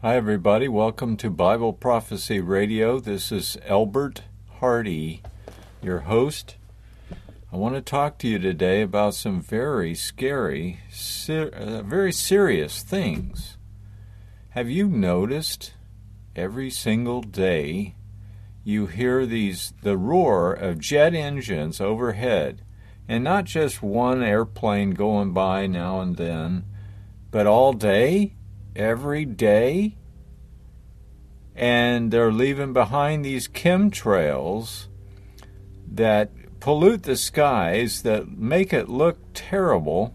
Hi, 0.00 0.14
everybody. 0.14 0.68
Welcome 0.68 1.16
to 1.16 1.28
Bible 1.28 1.72
Prophecy 1.72 2.38
Radio. 2.38 3.00
This 3.00 3.32
is 3.32 3.58
Elbert 3.64 4.22
Hardy, 4.60 5.22
your 5.82 6.02
host. 6.02 6.54
I 7.52 7.56
want 7.56 7.74
to 7.74 7.80
talk 7.80 8.16
to 8.18 8.28
you 8.28 8.38
today 8.38 8.82
about 8.82 9.16
some 9.16 9.42
very 9.42 9.96
scary, 9.96 10.78
ser- 10.88 11.48
uh, 11.48 11.82
very 11.82 12.12
serious 12.12 12.84
things. 12.84 13.56
Have 14.50 14.70
you 14.70 14.86
noticed 14.86 15.74
every 16.36 16.70
single 16.70 17.20
day 17.20 17.96
you 18.62 18.86
hear 18.86 19.26
these 19.26 19.72
the 19.82 19.96
roar 19.96 20.52
of 20.52 20.78
jet 20.78 21.12
engines 21.12 21.80
overhead, 21.80 22.62
and 23.08 23.24
not 23.24 23.46
just 23.46 23.82
one 23.82 24.22
airplane 24.22 24.92
going 24.92 25.32
by 25.32 25.66
now 25.66 25.98
and 25.98 26.16
then, 26.16 26.66
but 27.32 27.48
all 27.48 27.72
day, 27.72 28.36
every 28.76 29.24
day? 29.24 29.96
And 31.54 32.10
they're 32.10 32.32
leaving 32.32 32.72
behind 32.72 33.24
these 33.24 33.48
chemtrails 33.48 34.86
that 35.90 36.30
pollute 36.60 37.02
the 37.04 37.16
skies 37.16 38.02
that 38.02 38.28
make 38.28 38.72
it 38.72 38.88
look 38.88 39.18
terrible. 39.34 40.14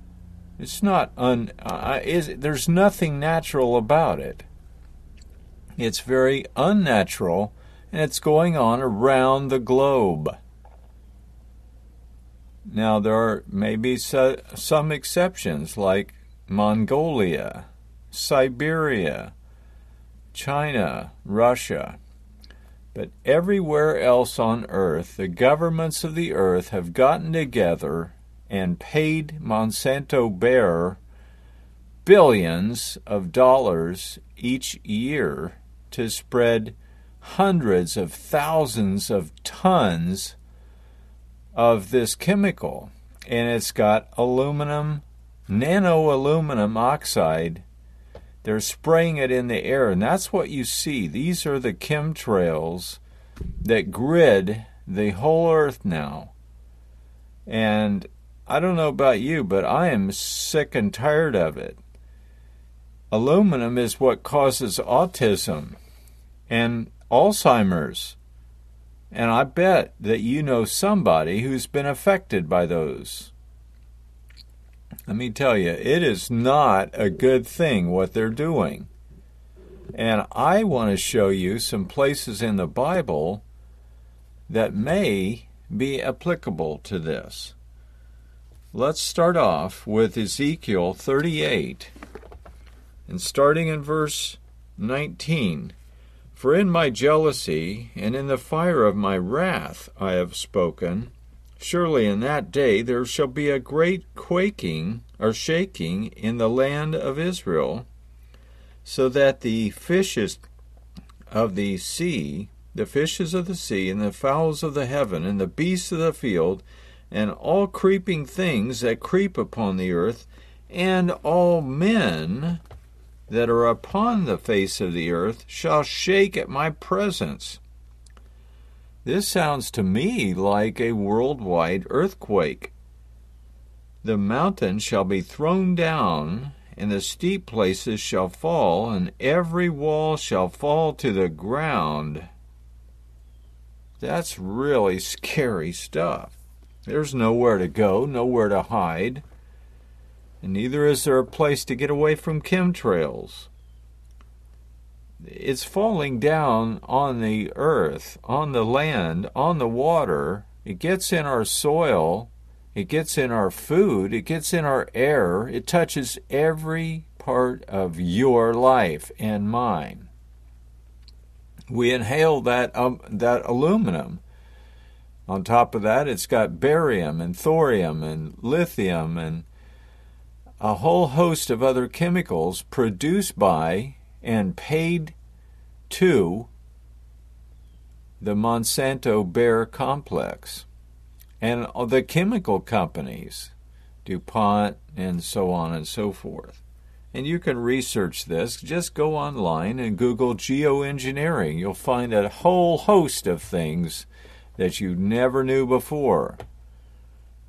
It's 0.60 0.84
not 0.84 1.12
un. 1.18 1.52
Uh, 1.60 2.00
is 2.04 2.34
there's 2.38 2.70
nothing 2.70 3.20
natural 3.20 3.76
about 3.76 4.20
it. 4.20 4.44
It's 5.78 6.00
very 6.00 6.46
unnatural, 6.56 7.52
and 7.92 8.02
it's 8.02 8.20
going 8.20 8.56
on 8.56 8.82
around 8.82 9.48
the 9.48 9.60
globe. 9.60 10.38
Now 12.66 13.00
there 13.00 13.16
are 13.16 13.44
maybe 13.48 13.98
so, 13.98 14.38
some 14.56 14.92
exceptions, 14.92 15.76
like 15.76 16.14
Mongolia, 16.48 17.66
Siberia, 18.14 19.34
China, 20.34 21.12
Russia. 21.26 21.98
But 22.94 23.10
everywhere 23.26 24.00
else 24.00 24.38
on 24.38 24.66
earth, 24.70 25.18
the 25.18 25.28
governments 25.28 26.04
of 26.04 26.14
the 26.14 26.34
earth 26.34 26.70
have 26.70 26.94
gotten 26.94 27.34
together 27.34 28.14
and 28.50 28.80
paid 28.80 29.40
Monsanto 29.42 30.30
Bayer 30.30 31.00
billions 32.06 33.00
of 33.08 33.32
dollars 33.32 34.20
each 34.38 34.80
year 34.84 35.54
to 35.90 36.08
spread 36.10 36.76
hundreds 37.20 37.98
of 37.98 38.14
thousands 38.14 39.10
of 39.10 39.32
tons 39.44 40.36
of 41.56 41.90
this 41.90 42.14
chemical. 42.14 42.92
And 43.28 43.50
it's 43.50 43.72
got 43.72 44.10
aluminum, 44.18 45.02
nano 45.48 46.14
aluminum 46.14 46.78
oxide 46.78 47.64
they're 48.44 48.60
spraying 48.60 49.18
it 49.18 49.32
in 49.32 49.48
the 49.48 49.64
air, 49.64 49.90
and 49.90 50.02
that's 50.02 50.32
what 50.32 50.50
you 50.50 50.66
see. 50.66 51.08
These 51.08 51.46
are 51.46 51.60
the 51.60 51.74
chemtrails 51.74 53.00
that 53.62 53.92
grid 53.92 54.66
the 54.86 55.12
whole 55.12 55.52
earth 55.52 55.84
now. 55.86 56.32
And 57.48 58.06
I 58.48 58.60
don't 58.60 58.76
know 58.76 58.90
about 58.90 59.22
you, 59.22 59.44
but 59.44 59.66
I 59.66 59.90
am 59.90 60.12
sick 60.12 60.76
and 60.76 60.94
tired 60.94 61.36
of 61.36 61.58
it. 61.58 61.78
Aluminum 63.12 63.78
is 63.78 64.00
what 64.00 64.24
causes 64.24 64.80
autism 64.80 65.76
and 66.50 66.92
Alzheimer's. 67.12 68.18
And 69.12 69.30
I 69.30 69.44
bet 69.44 69.94
that 70.00 70.22
you 70.22 70.42
know 70.42 70.66
somebody 70.66 71.42
who's 71.42 71.68
been 71.68 71.86
affected 71.86 72.50
by 72.50 72.66
those. 72.66 73.33
Let 75.06 75.18
me 75.18 75.32
tell 75.32 75.58
you, 75.58 75.72
it 75.72 76.02
is 76.02 76.32
not 76.32 76.90
a 76.94 77.10
good 77.10 77.46
thing 77.46 77.92
what 77.92 78.14
they're 78.14 78.30
doing. 78.30 78.88
And 79.94 80.26
I 80.32 80.64
want 80.64 80.92
to 80.92 80.98
show 80.98 81.28
you 81.28 81.60
some 81.60 81.86
places 81.86 82.42
in 82.42 82.56
the 82.56 82.68
Bible 82.68 83.44
that 84.50 84.74
may 84.74 85.48
be 85.76 86.02
applicable 86.02 86.80
to 86.80 87.00
this. 87.00 87.54
Let's 88.72 89.02
start 89.02 89.36
off 89.36 89.86
with 89.86 90.18
Ezekiel 90.18 90.94
38 90.94 91.92
and 93.08 93.22
starting 93.22 93.68
in 93.68 93.84
verse 93.84 94.38
19. 94.78 95.74
For 96.34 96.56
in 96.56 96.70
my 96.70 96.90
jealousy 96.90 97.92
and 97.96 98.16
in 98.16 98.28
the 98.28 98.38
fire 98.38 98.86
of 98.86 98.96
my 98.96 99.18
wrath 99.18 99.90
I 100.00 100.14
have 100.14 100.36
spoken, 100.36 101.12
Surely 101.64 102.06
in 102.06 102.20
that 102.20 102.52
day 102.52 102.82
there 102.82 103.06
shall 103.06 103.26
be 103.26 103.50
a 103.50 103.58
great 103.58 104.04
quaking 104.16 105.02
or 105.18 105.32
shaking 105.32 106.08
in 106.08 106.38
the 106.38 106.50
land 106.50 106.94
of 106.94 107.18
Israel, 107.18 107.88
so 108.84 109.08
that 109.08 109.40
the 109.40 109.70
fishes 109.70 110.40
of 111.32 111.56
the 111.56 111.78
sea, 111.78 112.50
the 112.76 112.86
fishes 112.86 113.34
of 113.34 113.46
the 113.46 113.56
sea, 113.56 113.90
and 113.90 114.02
the 114.02 114.12
fowls 114.12 114.62
of 114.62 114.74
the 114.74 114.88
heaven, 114.88 115.26
and 115.26 115.40
the 115.40 115.48
beasts 115.48 115.94
of 115.94 116.00
the 116.00 116.12
field, 116.12 116.62
and 117.10 117.32
all 117.32 117.66
creeping 117.66 118.26
things 118.26 118.82
that 118.82 119.00
creep 119.00 119.38
upon 119.38 119.78
the 119.78 119.94
earth, 119.94 120.28
and 120.70 121.12
all 121.24 121.62
men 121.62 122.60
that 123.30 123.50
are 123.50 123.68
upon 123.68 124.26
the 124.26 124.38
face 124.38 124.82
of 124.82 124.92
the 124.92 125.14
earth 125.14 125.46
shall 125.48 125.82
shake 125.82 126.36
at 126.36 126.50
my 126.50 126.70
presence. 126.70 127.60
This 129.06 129.28
sounds 129.28 129.70
to 129.72 129.84
me 129.84 130.34
like 130.34 130.80
a 130.80 130.94
worldwide 130.94 131.86
earthquake. 131.90 132.72
The 134.04 134.18
mountains 134.18 134.82
shall 134.84 135.04
be 135.04 135.22
thrown 135.22 135.76
down, 135.76 136.54
and 136.78 136.90
the 136.90 137.02
steep 137.02 137.46
places 137.46 138.00
shall 138.00 138.30
fall, 138.30 138.92
and 138.92 139.12
every 139.20 139.70
wall 139.70 140.16
shall 140.16 140.48
fall 140.48 140.94
to 140.94 141.12
the 141.12 141.28
ground. 141.28 142.30
That's 144.00 144.40
really 144.40 145.00
scary 145.00 145.74
stuff. 145.74 146.38
There's 146.86 147.14
nowhere 147.14 147.58
to 147.58 147.68
go, 147.68 148.06
nowhere 148.06 148.50
to 148.50 148.64
hide, 148.64 149.22
and 150.42 150.54
neither 150.54 150.86
is 150.86 151.04
there 151.04 151.20
a 151.20 151.26
place 151.26 151.66
to 151.66 151.76
get 151.76 151.90
away 151.90 152.16
from 152.16 152.42
chemtrails 152.42 153.48
it's 155.28 155.64
falling 155.64 156.20
down 156.20 156.80
on 156.84 157.22
the 157.22 157.52
earth, 157.56 158.18
on 158.24 158.52
the 158.52 158.66
land, 158.66 159.30
on 159.36 159.58
the 159.58 159.68
water. 159.68 160.46
It 160.66 160.80
gets 160.80 161.12
in 161.14 161.26
our 161.26 161.46
soil. 161.46 162.30
It 162.76 162.86
gets 162.86 163.18
in 163.18 163.32
our 163.32 163.52
food. 163.52 164.14
It 164.14 164.24
gets 164.24 164.54
in 164.54 164.66
our 164.66 164.88
air. 164.94 165.48
It 165.48 165.68
touches 165.68 166.18
every 166.30 167.06
part 167.20 167.64
of 167.66 168.00
your 168.00 168.54
life 168.54 169.12
and 169.20 169.50
mine. 169.50 170.10
We 171.70 171.94
inhale 171.94 172.42
that 172.42 172.76
um, 172.76 173.00
that 173.10 173.46
aluminum. 173.46 174.20
On 175.28 175.44
top 175.44 175.74
of 175.74 175.82
that, 175.84 176.08
it's 176.08 176.26
got 176.26 176.60
barium 176.60 177.22
and 177.22 177.38
thorium 177.38 178.04
and 178.04 178.38
lithium 178.42 179.18
and 179.18 179.46
a 180.60 180.76
whole 180.76 181.08
host 181.08 181.50
of 181.50 181.64
other 181.64 181.88
chemicals 181.88 182.62
produced 182.64 183.40
by 183.40 183.96
and 184.24 184.56
paid 184.56 185.14
to 185.90 186.48
the 188.22 188.36
Monsanto 188.36 189.32
Bayer 189.32 189.66
complex 189.66 190.66
and 191.42 191.68
the 191.90 192.02
chemical 192.02 192.62
companies, 192.62 193.52
DuPont 194.06 194.78
and 194.96 195.22
so 195.22 195.52
on 195.52 195.74
and 195.74 195.88
so 195.88 196.14
forth. 196.14 196.62
And 197.14 197.28
you 197.28 197.38
can 197.38 197.58
research 197.58 198.26
this. 198.26 198.60
Just 198.60 198.94
go 198.94 199.16
online 199.16 199.78
and 199.78 199.98
Google 199.98 200.36
geoengineering. 200.36 201.60
You'll 201.60 201.74
find 201.74 202.14
a 202.14 202.30
whole 202.30 202.80
host 202.80 203.28
of 203.28 203.42
things 203.42 204.06
that 204.58 204.80
you 204.80 204.96
never 204.96 205.44
knew 205.44 205.68
before. 205.68 206.38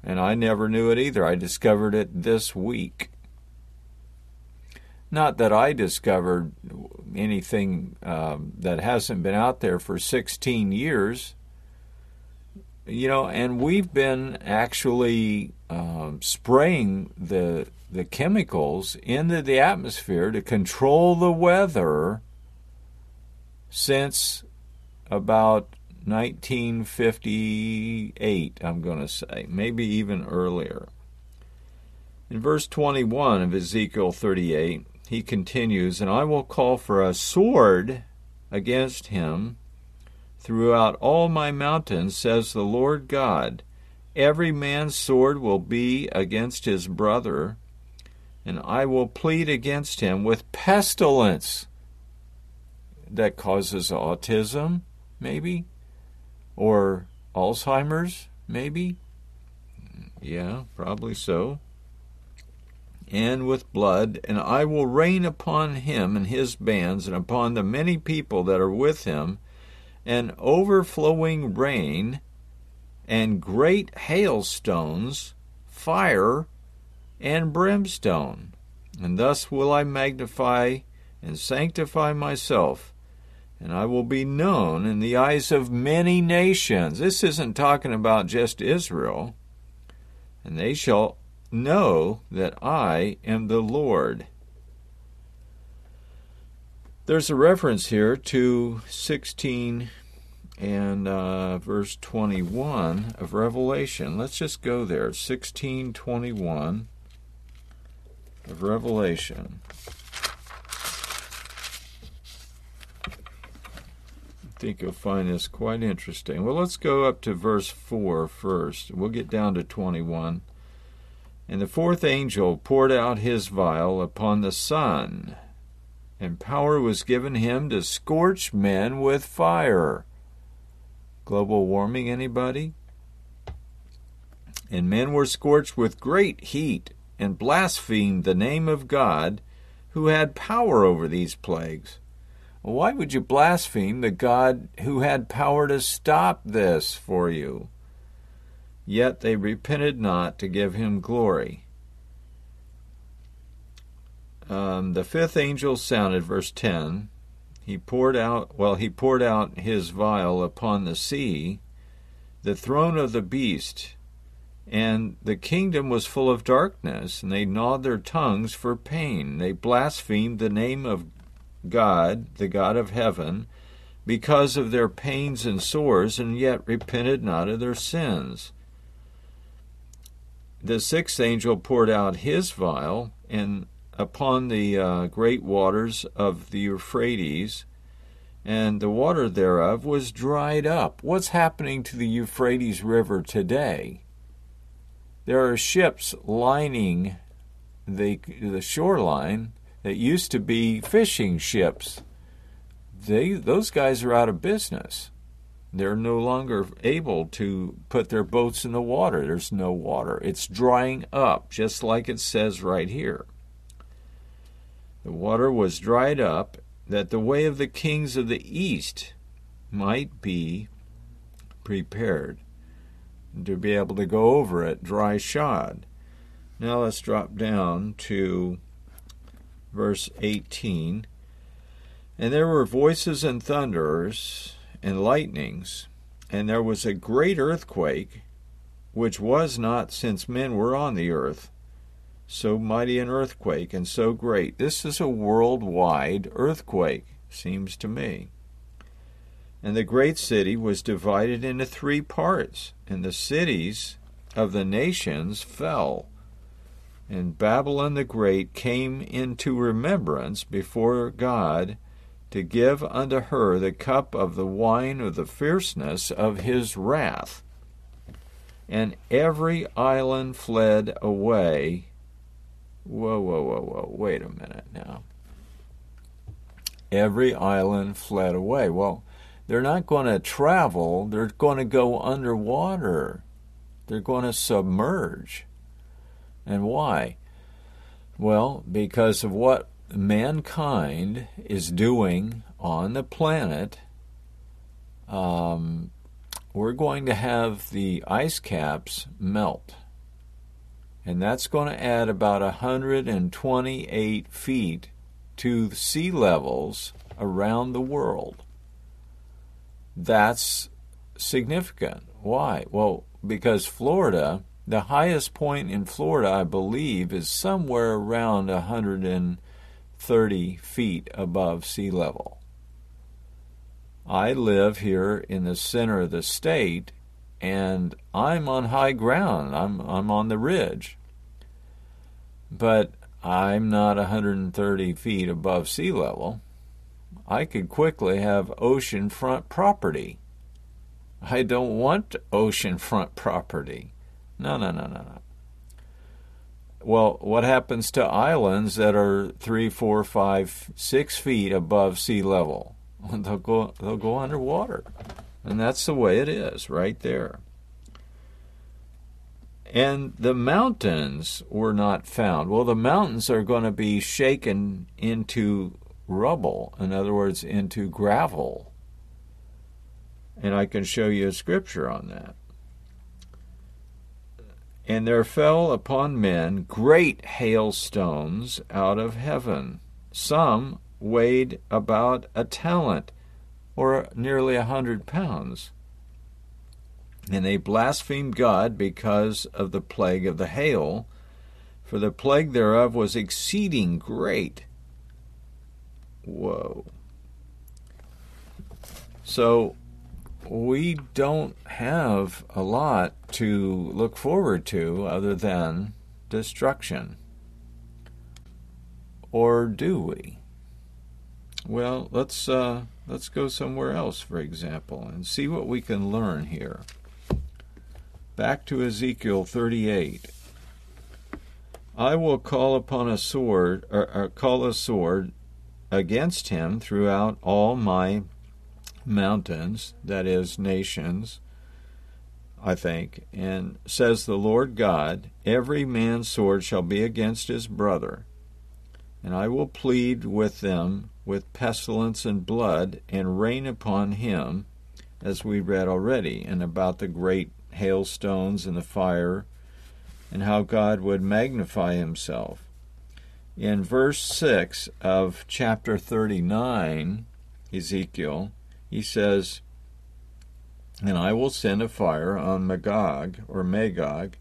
And 0.03 0.21
I 0.21 0.35
never 0.35 0.69
knew 0.69 0.91
it 0.91 0.99
either. 0.99 1.25
I 1.25 1.35
discovered 1.35 1.95
it 1.95 2.23
this 2.23 2.55
week. 2.55 3.11
Not 5.14 5.38
that 5.38 5.52
I 5.52 5.72
discovered 5.72 6.50
anything 7.14 7.94
um, 8.02 8.52
that 8.58 8.81
hasn't 8.81 9.22
been 9.22 9.37
out 9.37 9.61
there 9.61 9.78
for 9.78 9.96
16 9.96 10.72
years. 10.72 11.37
You 12.84 13.06
know, 13.06 13.28
and 13.28 13.61
we've 13.61 13.94
been 13.94 14.38
actually 14.44 15.52
um, 15.70 16.20
spraying 16.20 17.14
the 17.16 17.69
the 17.90 18.05
chemicals 18.05 18.96
into 19.05 19.40
the 19.40 19.61
atmosphere 19.61 20.32
to 20.32 20.43
control 20.43 21.14
the 21.14 21.31
weather 21.31 22.20
since 23.70 24.43
about 25.12 25.76
1958, 26.05 28.58
I'm 28.62 28.82
going 28.82 28.99
to 28.99 29.06
say, 29.06 29.46
maybe 29.49 29.87
even 29.87 30.25
earlier. 30.25 30.88
In 32.28 32.40
verse 32.40 32.67
21 32.67 33.43
of 33.43 33.55
Ezekiel 33.55 34.10
38, 34.10 34.88
he 35.09 35.23
continues, 35.23 36.01
And 36.01 36.11
I 36.11 36.25
will 36.25 36.45
call 36.45 36.79
for 36.79 37.03
a 37.03 37.15
sword 37.15 38.05
against 38.51 39.09
him 39.09 39.56
throughout 40.39 40.97
all 40.97 41.29
my 41.29 41.51
mountains, 41.51 42.17
says 42.17 42.53
the 42.53 42.62
Lord 42.62 43.09
God. 43.09 43.62
Every 44.15 44.53
man's 44.53 44.95
sword 44.95 45.39
will 45.39 45.59
be 45.59 46.09
against 46.12 46.67
his 46.67 46.87
brother, 46.87 47.56
and 48.45 48.61
I 48.62 48.87
will 48.87 49.09
plead 49.09 49.49
against 49.49 50.01
him 50.01 50.23
with 50.25 50.51
pestilence. 50.53 51.67
that 53.11 53.37
causes 53.37 53.91
autism, 53.91 54.81
maybe? 55.21 55.65
Or 56.56 57.06
Alzheimer's, 57.35 58.29
maybe? 58.49 58.97
Yeah, 60.21 60.65
probably 60.75 61.15
so. 61.15 61.61
And 63.14 63.46
with 63.46 63.72
blood, 63.72 64.19
and 64.25 64.40
I 64.40 64.64
will 64.64 64.88
rain 64.88 65.25
upon 65.25 65.76
him 65.76 66.16
and 66.16 66.26
his 66.26 66.56
bands, 66.56 67.06
and 67.06 67.14
upon 67.14 67.55
the 67.55 67.62
many 67.62 67.96
people 67.96 68.43
that 68.43 68.61
are 68.61 68.69
with 68.69 69.05
him, 69.05 69.38
an 70.05 70.32
overflowing 70.37 71.55
rain, 71.55 72.20
and 73.06 73.40
great 73.40 73.96
hailstones, 73.96 75.34
fire, 75.64 76.49
and 77.20 77.52
brimstone. 77.52 78.52
And 79.00 79.17
thus 79.17 79.49
will 79.49 79.72
I 79.72 79.84
magnify 79.84 80.78
and 81.22 81.38
sanctify 81.38 82.14
myself, 82.14 82.93
and 83.60 83.72
I 83.72 83.84
will 83.84 84.02
be 84.02 84.25
known 84.25 84.87
in 84.87 84.99
the 84.99 85.17
eyes 85.17 85.52
of 85.52 85.70
many 85.70 86.20
nations. 86.20 86.99
This 86.99 87.22
isn't 87.22 87.55
talking 87.55 87.94
about 87.94 88.26
just 88.26 88.60
Israel. 88.60 89.37
And 90.43 90.58
they 90.58 90.75
shall 90.75 91.17
know 91.55 92.21
that 92.31 92.59
I 92.61 93.17
am 93.25 93.47
the 93.47 93.62
Lord. 93.62 94.27
There's 97.06 97.31
a 97.31 97.35
reference 97.35 97.87
here 97.87 98.17
to 98.17 98.83
16 98.89 99.91
and 100.59 101.09
uh, 101.09 101.59
verse 101.59 101.97
21 102.01 103.15
of 103.19 103.35
Revelation. 103.35 104.19
Let's 104.19 104.39
just 104.39 104.62
go 104.62 104.85
there. 104.85 105.05
1621 105.05 106.89
of 108.49 108.62
Revelation. 108.62 109.61
I 113.06 113.11
think 114.59 114.81
you'll 114.81 114.93
find 114.93 115.29
this 115.29 115.47
quite 115.47 115.83
interesting. 115.83 116.45
Well, 116.45 116.55
let's 116.55 116.79
go 116.79 117.05
up 117.05 117.21
to 117.23 117.35
verse 117.35 117.69
4 117.69 118.29
first. 118.29 118.93
We'll 118.93 119.11
get 119.11 119.29
down 119.29 119.55
to 119.55 119.62
21. 119.62 120.41
And 121.49 121.61
the 121.61 121.67
fourth 121.67 122.05
angel 122.05 122.56
poured 122.56 122.91
out 122.91 123.19
his 123.19 123.49
vial 123.49 124.00
upon 124.00 124.41
the 124.41 124.52
sun, 124.52 125.37
and 126.19 126.41
power 126.41 126.81
was 126.81 127.02
given 127.02 127.35
him 127.35 127.69
to 127.70 127.82
scorch 127.82 128.55
men 128.55 129.00
with 129.00 129.25
fire. 129.25 130.05
Global 131.25 131.67
warming, 131.67 132.08
anybody? 132.08 132.73
And 134.70 134.88
men 134.88 135.12
were 135.12 135.26
scorched 135.26 135.76
with 135.76 136.00
great 136.00 136.44
heat 136.44 136.91
and 137.19 137.38
blasphemed 137.38 138.25
the 138.25 138.35
name 138.35 138.69
of 138.69 138.88
God 138.88 139.41
who 139.91 140.08
had 140.08 140.35
power 140.35 140.85
over 140.85 141.06
these 141.06 141.35
plagues. 141.35 141.99
Why 142.62 142.93
would 142.93 143.12
you 143.12 143.20
blaspheme 143.20 144.00
the 144.00 144.11
God 144.11 144.69
who 144.81 145.00
had 145.00 145.29
power 145.29 145.69
to 145.69 145.81
stop 145.81 146.41
this 146.44 146.94
for 146.94 147.31
you? 147.31 147.69
Yet 148.86 149.20
they 149.20 149.36
repented 149.36 150.00
not 150.00 150.38
to 150.38 150.48
give 150.48 150.75
him 150.75 151.00
glory. 151.00 151.64
Um, 154.48 154.92
the 154.92 155.04
fifth 155.04 155.36
angel 155.36 155.76
sounded, 155.76 156.22
verse 156.22 156.50
10. 156.50 157.08
He 157.64 157.78
poured 157.78 158.16
out, 158.16 158.58
well, 158.58 158.75
he 158.75 158.90
poured 158.90 159.22
out 159.22 159.58
his 159.58 159.88
vial 159.88 160.44
upon 160.44 160.84
the 160.84 160.94
sea, 160.94 161.60
the 162.42 162.54
throne 162.54 162.98
of 162.98 163.12
the 163.12 163.22
beast, 163.22 163.96
and 164.66 165.16
the 165.22 165.36
kingdom 165.36 165.88
was 165.88 166.04
full 166.04 166.31
of 166.31 166.44
darkness, 166.44 167.22
and 167.22 167.32
they 167.32 167.46
gnawed 167.46 167.82
their 167.82 167.96
tongues 167.96 168.52
for 168.52 168.76
pain. 168.76 169.38
They 169.38 169.52
blasphemed 169.52 170.38
the 170.38 170.50
name 170.50 170.84
of 170.84 171.06
God, 171.66 172.34
the 172.36 172.48
God 172.48 172.76
of 172.76 172.90
heaven, 172.90 173.46
because 174.06 174.58
of 174.58 174.70
their 174.70 174.88
pains 174.90 175.46
and 175.46 175.62
sores, 175.62 176.19
and 176.19 176.38
yet 176.38 176.66
repented 176.66 177.25
not 177.25 177.48
of 177.48 177.60
their 177.60 177.75
sins. 177.75 178.52
The 180.64 180.81
sixth 180.81 181.20
angel 181.20 181.58
poured 181.58 181.90
out 181.90 182.16
his 182.16 182.50
vial, 182.52 183.12
and 183.28 183.66
upon 183.99 184.49
the 184.49 184.78
uh, 184.78 185.06
great 185.08 185.43
waters 185.43 186.06
of 186.16 186.52
the 186.52 186.61
Euphrates, 186.61 187.66
and 188.46 188.81
the 188.81 188.88
water 188.88 189.28
thereof 189.28 189.84
was 189.84 190.11
dried 190.11 190.66
up. 190.66 191.02
What's 191.02 191.28
happening 191.28 191.82
to 191.82 191.99
the 191.99 192.08
Euphrates 192.08 192.82
River 192.82 193.20
today? 193.20 194.05
There 195.26 195.46
are 195.46 195.56
ships 195.58 196.14
lining 196.25 197.17
the, 197.87 198.20
the 198.40 198.62
shoreline 198.62 199.52
that 199.82 199.96
used 199.96 200.31
to 200.31 200.40
be 200.40 200.81
fishing 200.81 201.37
ships. 201.37 202.00
They, 203.06 203.34
those 203.34 203.70
guys 203.70 204.02
are 204.02 204.14
out 204.14 204.31
of 204.31 204.40
business. 204.40 205.10
They're 205.76 205.97
no 205.97 206.21
longer 206.21 206.69
able 206.85 207.26
to 207.26 207.76
put 207.88 208.09
their 208.09 208.23
boats 208.23 208.65
in 208.65 208.71
the 208.71 208.81
water. 208.81 209.26
There's 209.26 209.50
no 209.50 209.73
water. 209.73 210.21
It's 210.23 210.47
drying 210.47 211.05
up, 211.12 211.50
just 211.50 211.82
like 211.82 212.09
it 212.09 212.21
says 212.21 212.62
right 212.62 212.88
here. 212.88 213.26
The 215.05 215.11
water 215.11 215.50
was 215.50 215.81
dried 215.81 216.21
up, 216.21 216.59
that 216.87 217.11
the 217.11 217.19
way 217.19 217.44
of 217.44 217.59
the 217.59 217.67
kings 217.67 218.17
of 218.17 218.29
the 218.29 218.41
east 218.47 219.15
might 219.73 220.21
be 220.21 220.69
prepared 221.65 222.38
to 223.44 223.56
be 223.56 223.75
able 223.75 223.97
to 223.97 224.06
go 224.06 224.37
over 224.37 224.65
it 224.65 224.85
dry 224.85 225.17
shod. 225.17 225.87
Now 226.61 226.85
let's 226.85 227.00
drop 227.00 227.35
down 227.35 227.94
to 227.99 228.59
verse 229.73 230.09
18. 230.20 231.06
And 232.17 232.32
there 232.32 232.47
were 232.47 232.65
voices 232.65 233.25
and 233.25 233.43
thunders 233.43 234.54
and 234.84 235.02
lightnings, 235.02 235.88
and 236.31 236.48
there 236.48 236.62
was 236.62 236.86
a 236.86 236.94
great 236.94 237.40
earthquake, 237.40 238.22
which 238.92 239.19
was 239.19 239.58
not 239.58 239.90
since 239.90 240.28
men 240.28 240.54
were 240.54 240.76
on 240.76 240.94
the 240.94 241.10
earth 241.10 241.50
so 242.26 242.58
mighty 242.58 242.98
an 242.98 243.08
earthquake 243.08 243.72
and 243.72 243.86
so 243.86 244.12
great. 244.12 244.58
This 244.58 244.84
is 244.84 245.00
a 245.00 245.08
worldwide 245.08 246.31
earthquake, 246.34 247.06
seems 247.28 247.76
to 247.78 247.88
me. 247.88 248.28
And 249.62 249.76
the 249.76 249.84
great 249.84 250.19
city 250.19 250.56
was 250.56 250.82
divided 250.82 251.44
into 251.44 251.64
three 251.64 252.00
parts, 252.00 252.72
and 252.86 253.04
the 253.04 253.12
cities 253.12 253.98
of 254.36 254.52
the 254.52 254.64
nations 254.64 255.42
fell. 255.42 256.06
And 257.08 257.38
Babylon 257.38 257.94
the 257.94 258.04
Great 258.04 258.52
came 258.54 259.00
into 259.02 259.58
remembrance 259.58 260.44
before 260.44 261.10
God 261.10 261.76
to 262.34 262.42
give 262.42 262.84
unto 262.84 263.20
her 263.20 263.58
the 263.58 263.72
cup 263.72 264.14
of 264.14 264.34
the 264.34 264.46
wine 264.46 265.00
of 265.00 265.14
the 265.14 265.24
fierceness 265.24 266.10
of 266.10 266.41
his 266.41 266.76
wrath. 266.76 267.43
And 268.69 268.96
every 269.10 269.67
island 269.76 270.36
fled 270.36 270.96
away 271.00 271.86
Whoa, 272.84 273.19
whoa, 273.19 273.43
whoa, 273.43 273.60
whoa. 273.60 273.88
Wait 273.96 274.22
a 274.22 274.29
minute 274.29 274.67
now. 274.72 275.03
Every 276.93 277.34
island 277.34 277.96
fled 277.96 278.34
away. 278.34 278.69
Well, 278.69 279.03
they're 279.46 279.62
not 279.62 279.86
going 279.86 280.06
to 280.06 280.19
travel, 280.19 281.06
they're 281.06 281.26
going 281.26 281.58
to 281.58 281.64
go 281.64 281.98
underwater. 281.98 283.24
They're 283.86 284.00
going 284.00 284.24
to 284.24 284.32
submerge. 284.32 285.44
And 286.46 286.64
why? 286.64 287.17
Well, 288.17 288.64
because 288.70 289.24
of 289.24 289.32
what 289.32 289.69
mankind 289.93 291.26
is 291.44 291.70
doing 291.70 292.43
on 292.58 292.93
the 292.93 293.03
planet. 293.03 293.79
Um, 295.08 295.91
we're 296.53 296.72
going 296.72 297.06
to 297.06 297.14
have 297.14 297.70
the 297.70 298.03
ice 298.06 298.38
caps 298.38 299.06
melt 299.19 299.74
and 301.06 301.20
that's 301.20 301.46
going 301.46 301.69
to 301.69 301.82
add 301.82 302.08
about 302.08 302.41
128 302.41 304.29
feet 304.29 304.88
to 305.36 305.70
sea 305.72 306.10
levels 306.10 306.93
around 307.19 307.72
the 307.72 307.81
world. 307.81 308.43
That's 309.96 310.70
significant. 311.19 312.05
Why? 312.22 312.64
Well, 312.70 313.05
because 313.26 313.67
Florida, 313.67 314.44
the 314.67 314.82
highest 314.82 315.34
point 315.34 315.70
in 315.70 315.84
Florida, 315.84 316.31
I 316.31 316.44
believe, 316.44 317.12
is 317.12 317.29
somewhere 317.29 317.93
around 317.93 318.48
130 320.06 320.56
feet 320.56 321.08
above 321.15 321.65
sea 321.65 321.91
level. 321.91 322.39
I 324.06 324.34
live 324.34 324.79
here 324.79 325.25
in 325.31 325.44
the 325.44 325.56
center 325.56 326.03
of 326.03 326.11
the 326.11 326.23
state, 326.23 326.93
and 327.41 327.94
I'm 328.13 328.46
on 328.46 328.67
high 328.67 328.93
ground. 328.93 329.56
I'm 329.56 329.81
I'm 329.81 330.11
on 330.11 330.29
the 330.29 330.37
ridge. 330.37 330.99
But 332.51 332.93
I'm 333.23 333.70
not 333.70 333.96
130 333.96 334.93
feet 334.93 335.29
above 335.31 335.70
sea 335.70 335.91
level. 335.91 336.43
I 337.27 337.46
could 337.46 337.70
quickly 337.70 338.19
have 338.19 338.49
oceanfront 338.58 339.49
property. 339.49 340.19
I 341.23 341.43
don't 341.43 341.79
want 341.79 342.15
oceanfront 342.31 343.15
property. 343.15 343.94
No, 344.39 344.58
no, 344.58 344.70
no, 344.70 344.82
no, 344.82 345.01
no. 345.01 345.23
Well, 346.84 347.17
what 347.20 347.44
happens 347.44 347.91
to 347.93 348.05
islands 348.05 348.76
that 348.76 348.94
are 348.94 349.32
three, 349.38 349.70
four, 349.70 350.05
five, 350.05 350.70
six 350.74 351.17
feet 351.17 351.50
above 351.50 351.98
sea 351.98 352.22
level? 352.22 352.76
they'll 353.12 353.38
go 353.38 353.74
they'll 353.81 353.96
go 353.96 354.19
underwater. 354.19 354.84
And 355.43 355.58
that's 355.58 355.86
the 355.86 355.94
way 355.94 356.19
it 356.19 356.29
is 356.29 356.70
right 356.70 356.98
there. 357.00 357.41
And 359.72 360.14
the 360.19 360.34
mountains 360.34 361.43
were 361.48 361.72
not 361.72 362.06
found. 362.06 362.48
Well, 362.48 362.64
the 362.64 362.76
mountains 362.76 363.29
are 363.29 363.43
going 363.43 363.64
to 363.64 363.72
be 363.72 363.98
shaken 363.98 364.86
into 364.96 365.76
rubble, 366.06 366.74
in 366.79 366.93
other 366.93 367.12
words, 367.12 367.43
into 367.43 367.88
gravel. 367.88 368.72
And 370.41 370.55
I 370.55 370.67
can 370.67 370.84
show 370.84 371.08
you 371.08 371.29
a 371.29 371.32
scripture 371.32 371.91
on 371.91 372.08
that. 372.08 372.36
And 374.86 375.06
there 375.06 375.24
fell 375.24 375.72
upon 375.72 376.20
men 376.20 376.64
great 376.69 377.24
hailstones 377.24 378.60
out 378.70 378.98
of 378.98 379.17
heaven. 379.17 379.81
Some 380.12 380.79
weighed 381.00 381.60
about 381.70 382.26
a 382.34 382.44
talent, 382.44 383.10
or 383.76 384.06
nearly 384.14 384.56
a 384.56 384.64
hundred 384.64 385.06
pounds. 385.06 385.70
And 387.31 387.44
they 387.44 387.56
blasphemed 387.56 388.36
God 388.36 388.76
because 388.76 389.46
of 389.46 389.70
the 389.70 389.81
plague 389.81 390.26
of 390.26 390.36
the 390.36 390.46
hail, 390.46 391.06
for 391.82 391.98
the 391.98 392.10
plague 392.10 392.53
thereof 392.53 392.94
was 392.94 393.17
exceeding 393.17 393.98
great. 393.98 394.64
Whoa. 396.24 396.84
So 399.24 399.76
we 400.48 400.94
don't 401.15 401.56
have 401.67 402.44
a 402.51 402.63
lot 402.63 403.15
to 403.32 403.91
look 403.93 404.17
forward 404.17 404.67
to 404.67 405.06
other 405.06 405.34
than 405.34 405.94
destruction. 406.29 407.17
Or 409.32 409.67
do 409.67 409.98
we? 410.01 410.39
Well, 411.67 412.08
let's 412.10 412.48
uh, 412.48 412.82
let's 413.06 413.29
go 413.29 413.48
somewhere 413.48 413.93
else, 413.93 414.20
for 414.20 414.39
example, 414.39 415.03
and 415.08 415.27
see 415.27 415.48
what 415.48 415.67
we 415.67 415.81
can 415.81 416.10
learn 416.10 416.46
here. 416.46 416.81
Back 418.36 418.67
to 418.67 418.82
Ezekiel 418.82 419.44
38. 419.44 420.27
I 421.96 422.17
will 422.17 422.39
call 422.39 422.74
upon 422.74 423.08
a 423.08 423.17
sword, 423.17 423.84
or, 423.91 424.10
or 424.13 424.29
call 424.29 424.67
a 424.67 424.74
sword 424.74 425.32
against 425.91 426.48
him 426.48 426.81
throughout 426.81 427.39
all 427.41 427.77
my 427.77 428.22
mountains, 429.06 429.94
that 430.03 430.27
is, 430.27 430.58
nations, 430.58 431.41
I 432.63 432.75
think, 432.75 433.27
and 433.32 433.79
says 433.87 434.25
the 434.25 434.39
Lord 434.39 434.75
God, 434.75 435.31
every 435.44 435.84
man's 435.84 436.29
sword 436.29 436.65
shall 436.65 436.82
be 436.82 437.03
against 437.03 437.49
his 437.49 437.67
brother, 437.67 438.25
and 439.23 439.34
I 439.34 439.49
will 439.49 439.67
plead 439.67 440.25
with 440.25 440.61
them 440.61 441.11
with 441.25 441.53
pestilence 441.53 442.25
and 442.25 442.44
blood, 442.44 443.01
and 443.08 443.41
rain 443.41 443.67
upon 443.67 444.13
him, 444.13 444.67
as 445.23 445.44
we 445.44 445.61
read 445.61 445.89
already, 445.89 446.44
and 446.44 446.63
about 446.63 446.99
the 446.99 447.08
great 447.08 447.51
hailstones 447.70 448.67
and 448.67 448.77
the 448.77 448.82
fire, 448.82 449.46
and 450.31 450.43
how 450.43 450.63
God 450.63 451.01
would 451.01 451.23
magnify 451.23 451.94
himself. 451.94 452.63
In 453.56 453.82
verse 453.82 454.20
6 454.20 454.89
of 455.01 455.44
chapter 455.49 455.96
39, 455.96 457.25
Ezekiel, 457.73 458.51
he 458.94 459.03
says, 459.03 459.60
And 461.03 461.19
I 461.19 461.32
will 461.32 461.51
send 461.51 461.82
a 461.82 461.89
fire 461.89 462.39
on 462.39 462.65
Magog, 462.65 463.39
or 463.48 463.65
Magog, 463.65 464.36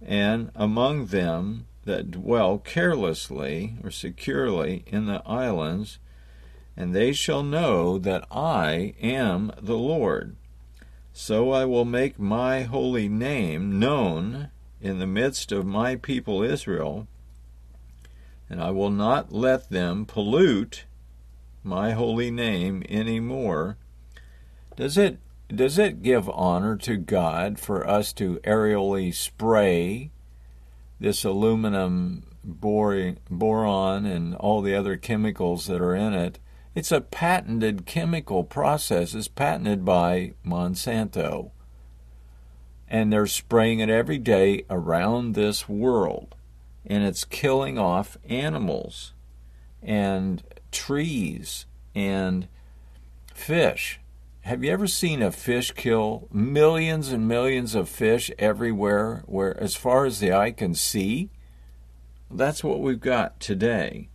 and 0.00 0.50
among 0.54 1.08
them 1.08 1.66
that 1.84 2.10
dwell 2.10 2.56
carelessly 2.56 3.74
or 3.84 3.90
securely 3.90 4.84
in 4.86 5.04
the 5.04 5.20
islands, 5.26 5.98
and 6.74 6.94
they 6.94 7.12
shall 7.12 7.42
know 7.42 7.98
that 7.98 8.26
I 8.30 8.94
am 9.02 9.52
the 9.60 9.76
Lord. 9.76 10.34
So 11.12 11.50
I 11.52 11.66
will 11.66 11.84
make 11.84 12.18
my 12.18 12.62
holy 12.62 13.06
name 13.06 13.78
known 13.78 14.48
in 14.80 14.98
the 14.98 15.06
midst 15.06 15.52
of 15.52 15.66
my 15.66 15.96
people 15.96 16.42
Israel, 16.42 17.06
and 18.48 18.62
I 18.62 18.70
will 18.70 18.88
not 18.88 19.30
let 19.30 19.68
them 19.68 20.06
pollute 20.06 20.86
my 21.64 21.92
holy 21.92 22.30
name 22.30 22.82
any 22.88 23.20
more. 23.20 23.76
Does 24.76 24.98
it 24.98 25.18
does 25.48 25.78
it 25.78 26.02
give 26.02 26.28
honor 26.30 26.76
to 26.78 26.96
God 26.96 27.58
for 27.58 27.86
us 27.86 28.12
to 28.14 28.40
aerially 28.44 29.14
spray 29.14 30.10
this 30.98 31.24
aluminum 31.24 32.24
boron 32.42 34.06
and 34.06 34.34
all 34.36 34.62
the 34.62 34.74
other 34.74 34.96
chemicals 34.96 35.66
that 35.66 35.80
are 35.80 35.94
in 35.94 36.12
it 36.12 36.38
it's 36.74 36.90
a 36.90 37.00
patented 37.00 37.86
chemical 37.86 38.42
process. 38.42 39.14
It's 39.14 39.28
patented 39.28 39.84
by 39.84 40.32
Monsanto. 40.44 41.52
And 42.88 43.12
they're 43.12 43.26
spraying 43.26 43.78
it 43.78 43.88
every 43.88 44.18
day 44.18 44.64
around 44.68 45.34
this 45.34 45.68
world. 45.68 46.34
And 46.84 47.04
it's 47.04 47.24
killing 47.24 47.78
off 47.78 48.18
animals 48.28 49.12
and 49.82 50.42
trees 50.74 51.64
and 51.94 52.48
fish. 53.32 54.00
Have 54.42 54.62
you 54.62 54.70
ever 54.70 54.86
seen 54.86 55.22
a 55.22 55.32
fish 55.32 55.70
kill 55.70 56.28
millions 56.30 57.10
and 57.10 57.26
millions 57.26 57.74
of 57.74 57.88
fish 57.88 58.30
everywhere 58.38 59.22
where 59.24 59.58
as 59.58 59.74
far 59.74 60.04
as 60.04 60.20
the 60.20 60.32
eye 60.32 60.50
can 60.50 60.74
see? 60.74 61.30
That's 62.30 62.62
what 62.62 62.80
we've 62.80 63.00
got 63.00 63.40
today 63.40 64.08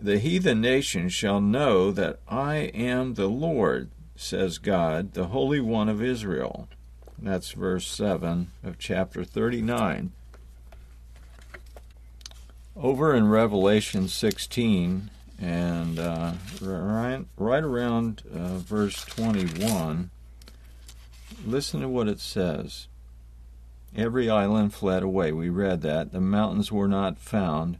the 0.00 0.18
heathen 0.18 0.60
nations 0.60 1.12
shall 1.12 1.40
know 1.40 1.90
that 1.90 2.20
I 2.28 2.56
am 2.74 3.14
the 3.14 3.28
Lord, 3.28 3.90
says 4.14 4.58
God, 4.58 5.14
the 5.14 5.26
Holy 5.26 5.60
One 5.60 5.88
of 5.88 6.02
Israel. 6.02 6.68
That's 7.18 7.50
verse 7.50 7.86
7 7.88 8.50
of 8.62 8.78
chapter 8.78 9.24
39. 9.24 10.12
Over 12.76 13.14
in 13.14 13.26
Revelation 13.26 14.06
16, 14.06 15.10
and 15.38 15.98
uh, 15.98 16.32
right, 16.60 17.24
right 17.36 17.62
around 17.62 18.22
uh, 18.34 18.58
verse 18.58 19.04
21, 19.04 20.10
listen 21.46 21.80
to 21.80 21.88
what 21.88 22.08
it 22.08 22.20
says. 22.20 22.88
Every 23.96 24.28
island 24.28 24.74
fled 24.74 25.02
away. 25.02 25.32
We 25.32 25.48
read 25.48 25.82
that. 25.82 26.12
The 26.12 26.20
mountains 26.20 26.70
were 26.70 26.88
not 26.88 27.18
found 27.18 27.78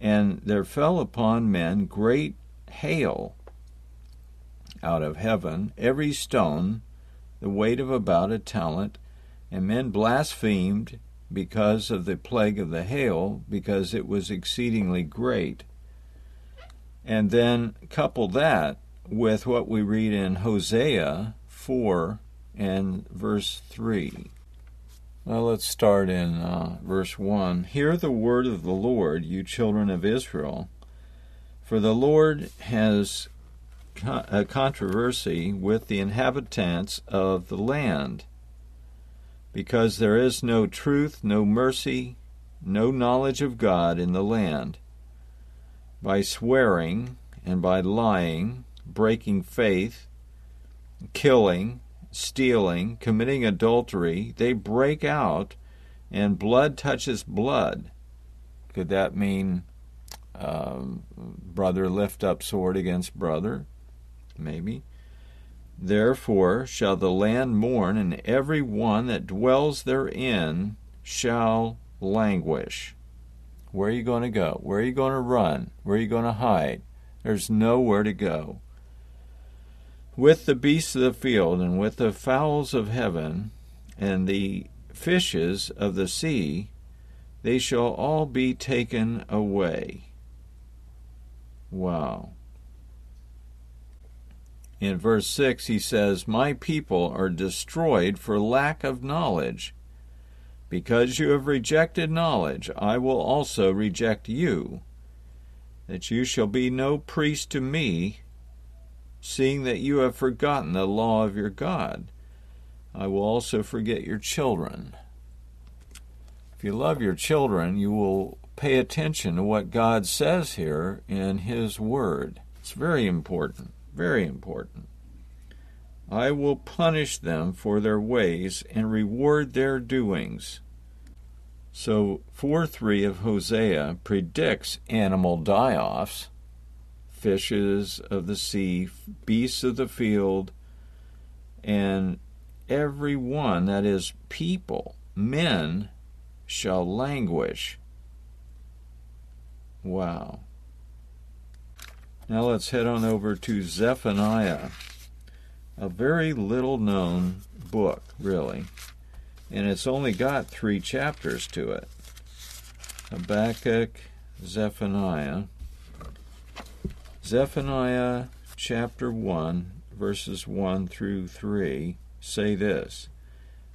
and 0.00 0.40
there 0.44 0.64
fell 0.64 0.98
upon 0.98 1.52
men 1.52 1.84
great 1.84 2.34
hail 2.70 3.34
out 4.82 5.02
of 5.02 5.18
heaven, 5.18 5.72
every 5.76 6.12
stone, 6.12 6.80
the 7.40 7.50
weight 7.50 7.78
of 7.78 7.90
about 7.90 8.32
a 8.32 8.38
talent, 8.38 8.96
and 9.50 9.66
men 9.66 9.90
blasphemed 9.90 10.98
because 11.30 11.90
of 11.90 12.06
the 12.06 12.16
plague 12.16 12.58
of 12.58 12.70
the 12.70 12.84
hail, 12.84 13.42
because 13.48 13.92
it 13.92 14.08
was 14.08 14.30
exceedingly 14.30 15.02
great. 15.02 15.64
And 17.10 17.32
then 17.32 17.74
couple 17.90 18.28
that 18.28 18.76
with 19.08 19.44
what 19.44 19.66
we 19.66 19.82
read 19.82 20.12
in 20.12 20.36
Hosea 20.36 21.34
4 21.48 22.20
and 22.56 23.08
verse 23.08 23.62
3. 23.68 24.30
Well, 25.24 25.46
let's 25.46 25.66
start 25.66 26.08
in 26.08 26.36
uh, 26.36 26.78
verse 26.84 27.18
1. 27.18 27.64
Hear 27.64 27.96
the 27.96 28.12
word 28.12 28.46
of 28.46 28.62
the 28.62 28.70
Lord, 28.70 29.24
you 29.24 29.42
children 29.42 29.90
of 29.90 30.04
Israel. 30.04 30.68
For 31.64 31.80
the 31.80 31.96
Lord 31.96 32.52
has 32.60 33.28
a 34.06 34.44
controversy 34.44 35.52
with 35.52 35.88
the 35.88 35.98
inhabitants 35.98 37.02
of 37.08 37.48
the 37.48 37.58
land, 37.58 38.22
because 39.52 39.98
there 39.98 40.16
is 40.16 40.44
no 40.44 40.68
truth, 40.68 41.24
no 41.24 41.44
mercy, 41.44 42.14
no 42.64 42.92
knowledge 42.92 43.42
of 43.42 43.58
God 43.58 43.98
in 43.98 44.12
the 44.12 44.22
land. 44.22 44.78
By 46.02 46.22
swearing 46.22 47.16
and 47.44 47.60
by 47.60 47.80
lying, 47.80 48.64
breaking 48.86 49.42
faith, 49.42 50.08
killing, 51.12 51.80
stealing, 52.10 52.96
committing 52.96 53.44
adultery, 53.44 54.34
they 54.36 54.52
break 54.52 55.04
out 55.04 55.56
and 56.10 56.38
blood 56.38 56.76
touches 56.76 57.22
blood. 57.22 57.90
Could 58.72 58.88
that 58.88 59.16
mean 59.16 59.64
um, 60.34 61.04
brother 61.16 61.88
lift 61.88 62.24
up 62.24 62.42
sword 62.42 62.76
against 62.76 63.14
brother? 63.18 63.66
Maybe. 64.38 64.82
Therefore 65.78 66.66
shall 66.66 66.96
the 66.96 67.10
land 67.10 67.56
mourn, 67.56 67.96
and 67.96 68.20
every 68.24 68.60
one 68.60 69.06
that 69.06 69.26
dwells 69.26 69.84
therein 69.84 70.76
shall 71.02 71.78
languish. 72.00 72.94
Where 73.72 73.88
are 73.88 73.92
you 73.92 74.02
going 74.02 74.22
to 74.22 74.30
go? 74.30 74.60
Where 74.62 74.80
are 74.80 74.82
you 74.82 74.92
going 74.92 75.12
to 75.12 75.20
run? 75.20 75.70
Where 75.82 75.96
are 75.96 76.00
you 76.00 76.08
going 76.08 76.24
to 76.24 76.32
hide? 76.32 76.82
There's 77.22 77.50
nowhere 77.50 78.02
to 78.02 78.12
go 78.12 78.60
with 80.20 80.44
the 80.44 80.54
beasts 80.54 80.94
of 80.94 81.00
the 81.00 81.12
field, 81.14 81.60
and 81.60 81.78
with 81.78 81.96
the 81.96 82.12
fowls 82.12 82.74
of 82.74 82.88
heaven, 82.88 83.50
and 83.98 84.28
the 84.28 84.66
fishes 84.92 85.70
of 85.70 85.94
the 85.94 86.06
sea, 86.08 86.68
they 87.42 87.58
shall 87.58 87.94
all 87.94 88.26
be 88.26 88.52
taken 88.52 89.24
away. 89.30 90.02
Wow. 91.70 92.30
in 94.78 94.98
verse 94.98 95.26
6, 95.26 95.68
he 95.68 95.78
says, 95.78 96.28
My 96.28 96.52
people 96.52 97.12
are 97.16 97.28
destroyed 97.28 98.18
for 98.18 98.38
lack 98.38 98.84
of 98.84 99.02
knowledge. 99.02 99.74
Because 100.70 101.18
you 101.18 101.30
have 101.30 101.48
rejected 101.48 102.10
knowledge, 102.12 102.70
I 102.78 102.96
will 102.96 103.20
also 103.20 103.72
reject 103.72 104.28
you, 104.28 104.82
that 105.88 106.12
you 106.12 106.24
shall 106.24 106.46
be 106.46 106.70
no 106.70 106.96
priest 106.96 107.50
to 107.50 107.60
me, 107.60 108.20
seeing 109.20 109.64
that 109.64 109.80
you 109.80 109.98
have 109.98 110.14
forgotten 110.14 110.72
the 110.72 110.86
law 110.86 111.24
of 111.24 111.36
your 111.36 111.50
God. 111.50 112.12
I 112.94 113.08
will 113.08 113.22
also 113.22 113.64
forget 113.64 114.04
your 114.04 114.18
children. 114.18 114.94
If 116.56 116.62
you 116.62 116.72
love 116.72 117.02
your 117.02 117.16
children, 117.16 117.76
you 117.76 117.90
will 117.90 118.38
pay 118.54 118.78
attention 118.78 119.36
to 119.36 119.42
what 119.42 119.72
God 119.72 120.06
says 120.06 120.54
here 120.54 121.02
in 121.08 121.38
His 121.38 121.80
Word. 121.80 122.40
It's 122.60 122.72
very 122.72 123.08
important, 123.08 123.72
very 123.92 124.24
important. 124.24 124.86
I 126.10 126.32
will 126.32 126.56
punish 126.56 127.18
them 127.18 127.52
for 127.52 127.78
their 127.78 128.00
ways 128.00 128.64
and 128.74 128.90
reward 128.90 129.52
their 129.52 129.78
doings. 129.78 130.60
So, 131.72 132.22
4 132.32 132.66
3 132.66 133.04
of 133.04 133.18
Hosea 133.18 133.98
predicts 134.02 134.80
animal 134.88 135.36
die 135.36 135.76
offs 135.76 136.28
fishes 137.20 138.00
of 138.10 138.26
the 138.26 138.36
sea, 138.36 138.88
beasts 139.26 139.62
of 139.62 139.76
the 139.76 139.86
field, 139.86 140.52
and 141.62 142.18
every 142.68 143.14
one 143.14 143.66
that 143.66 143.84
is 143.84 144.14
people, 144.30 144.96
men, 145.14 145.90
shall 146.46 146.84
languish. 146.84 147.78
Wow. 149.84 150.40
Now 152.26 152.42
let's 152.44 152.70
head 152.70 152.86
on 152.86 153.04
over 153.04 153.36
to 153.36 153.62
Zephaniah 153.62 154.70
a 155.80 155.88
very 155.88 156.34
little 156.34 156.76
known 156.76 157.40
book, 157.70 158.02
really. 158.20 158.64
And 159.50 159.66
it's 159.66 159.86
only 159.86 160.12
got 160.12 160.46
three 160.46 160.78
chapters 160.78 161.46
to 161.48 161.72
it 161.72 161.88
Habakkuk, 163.10 163.98
Zephaniah. 164.44 165.44
Zephaniah 167.24 168.26
chapter 168.56 169.10
1, 169.10 169.70
verses 169.98 170.46
1 170.46 170.86
through 170.86 171.26
3 171.28 171.96
say 172.20 172.54
this 172.54 173.08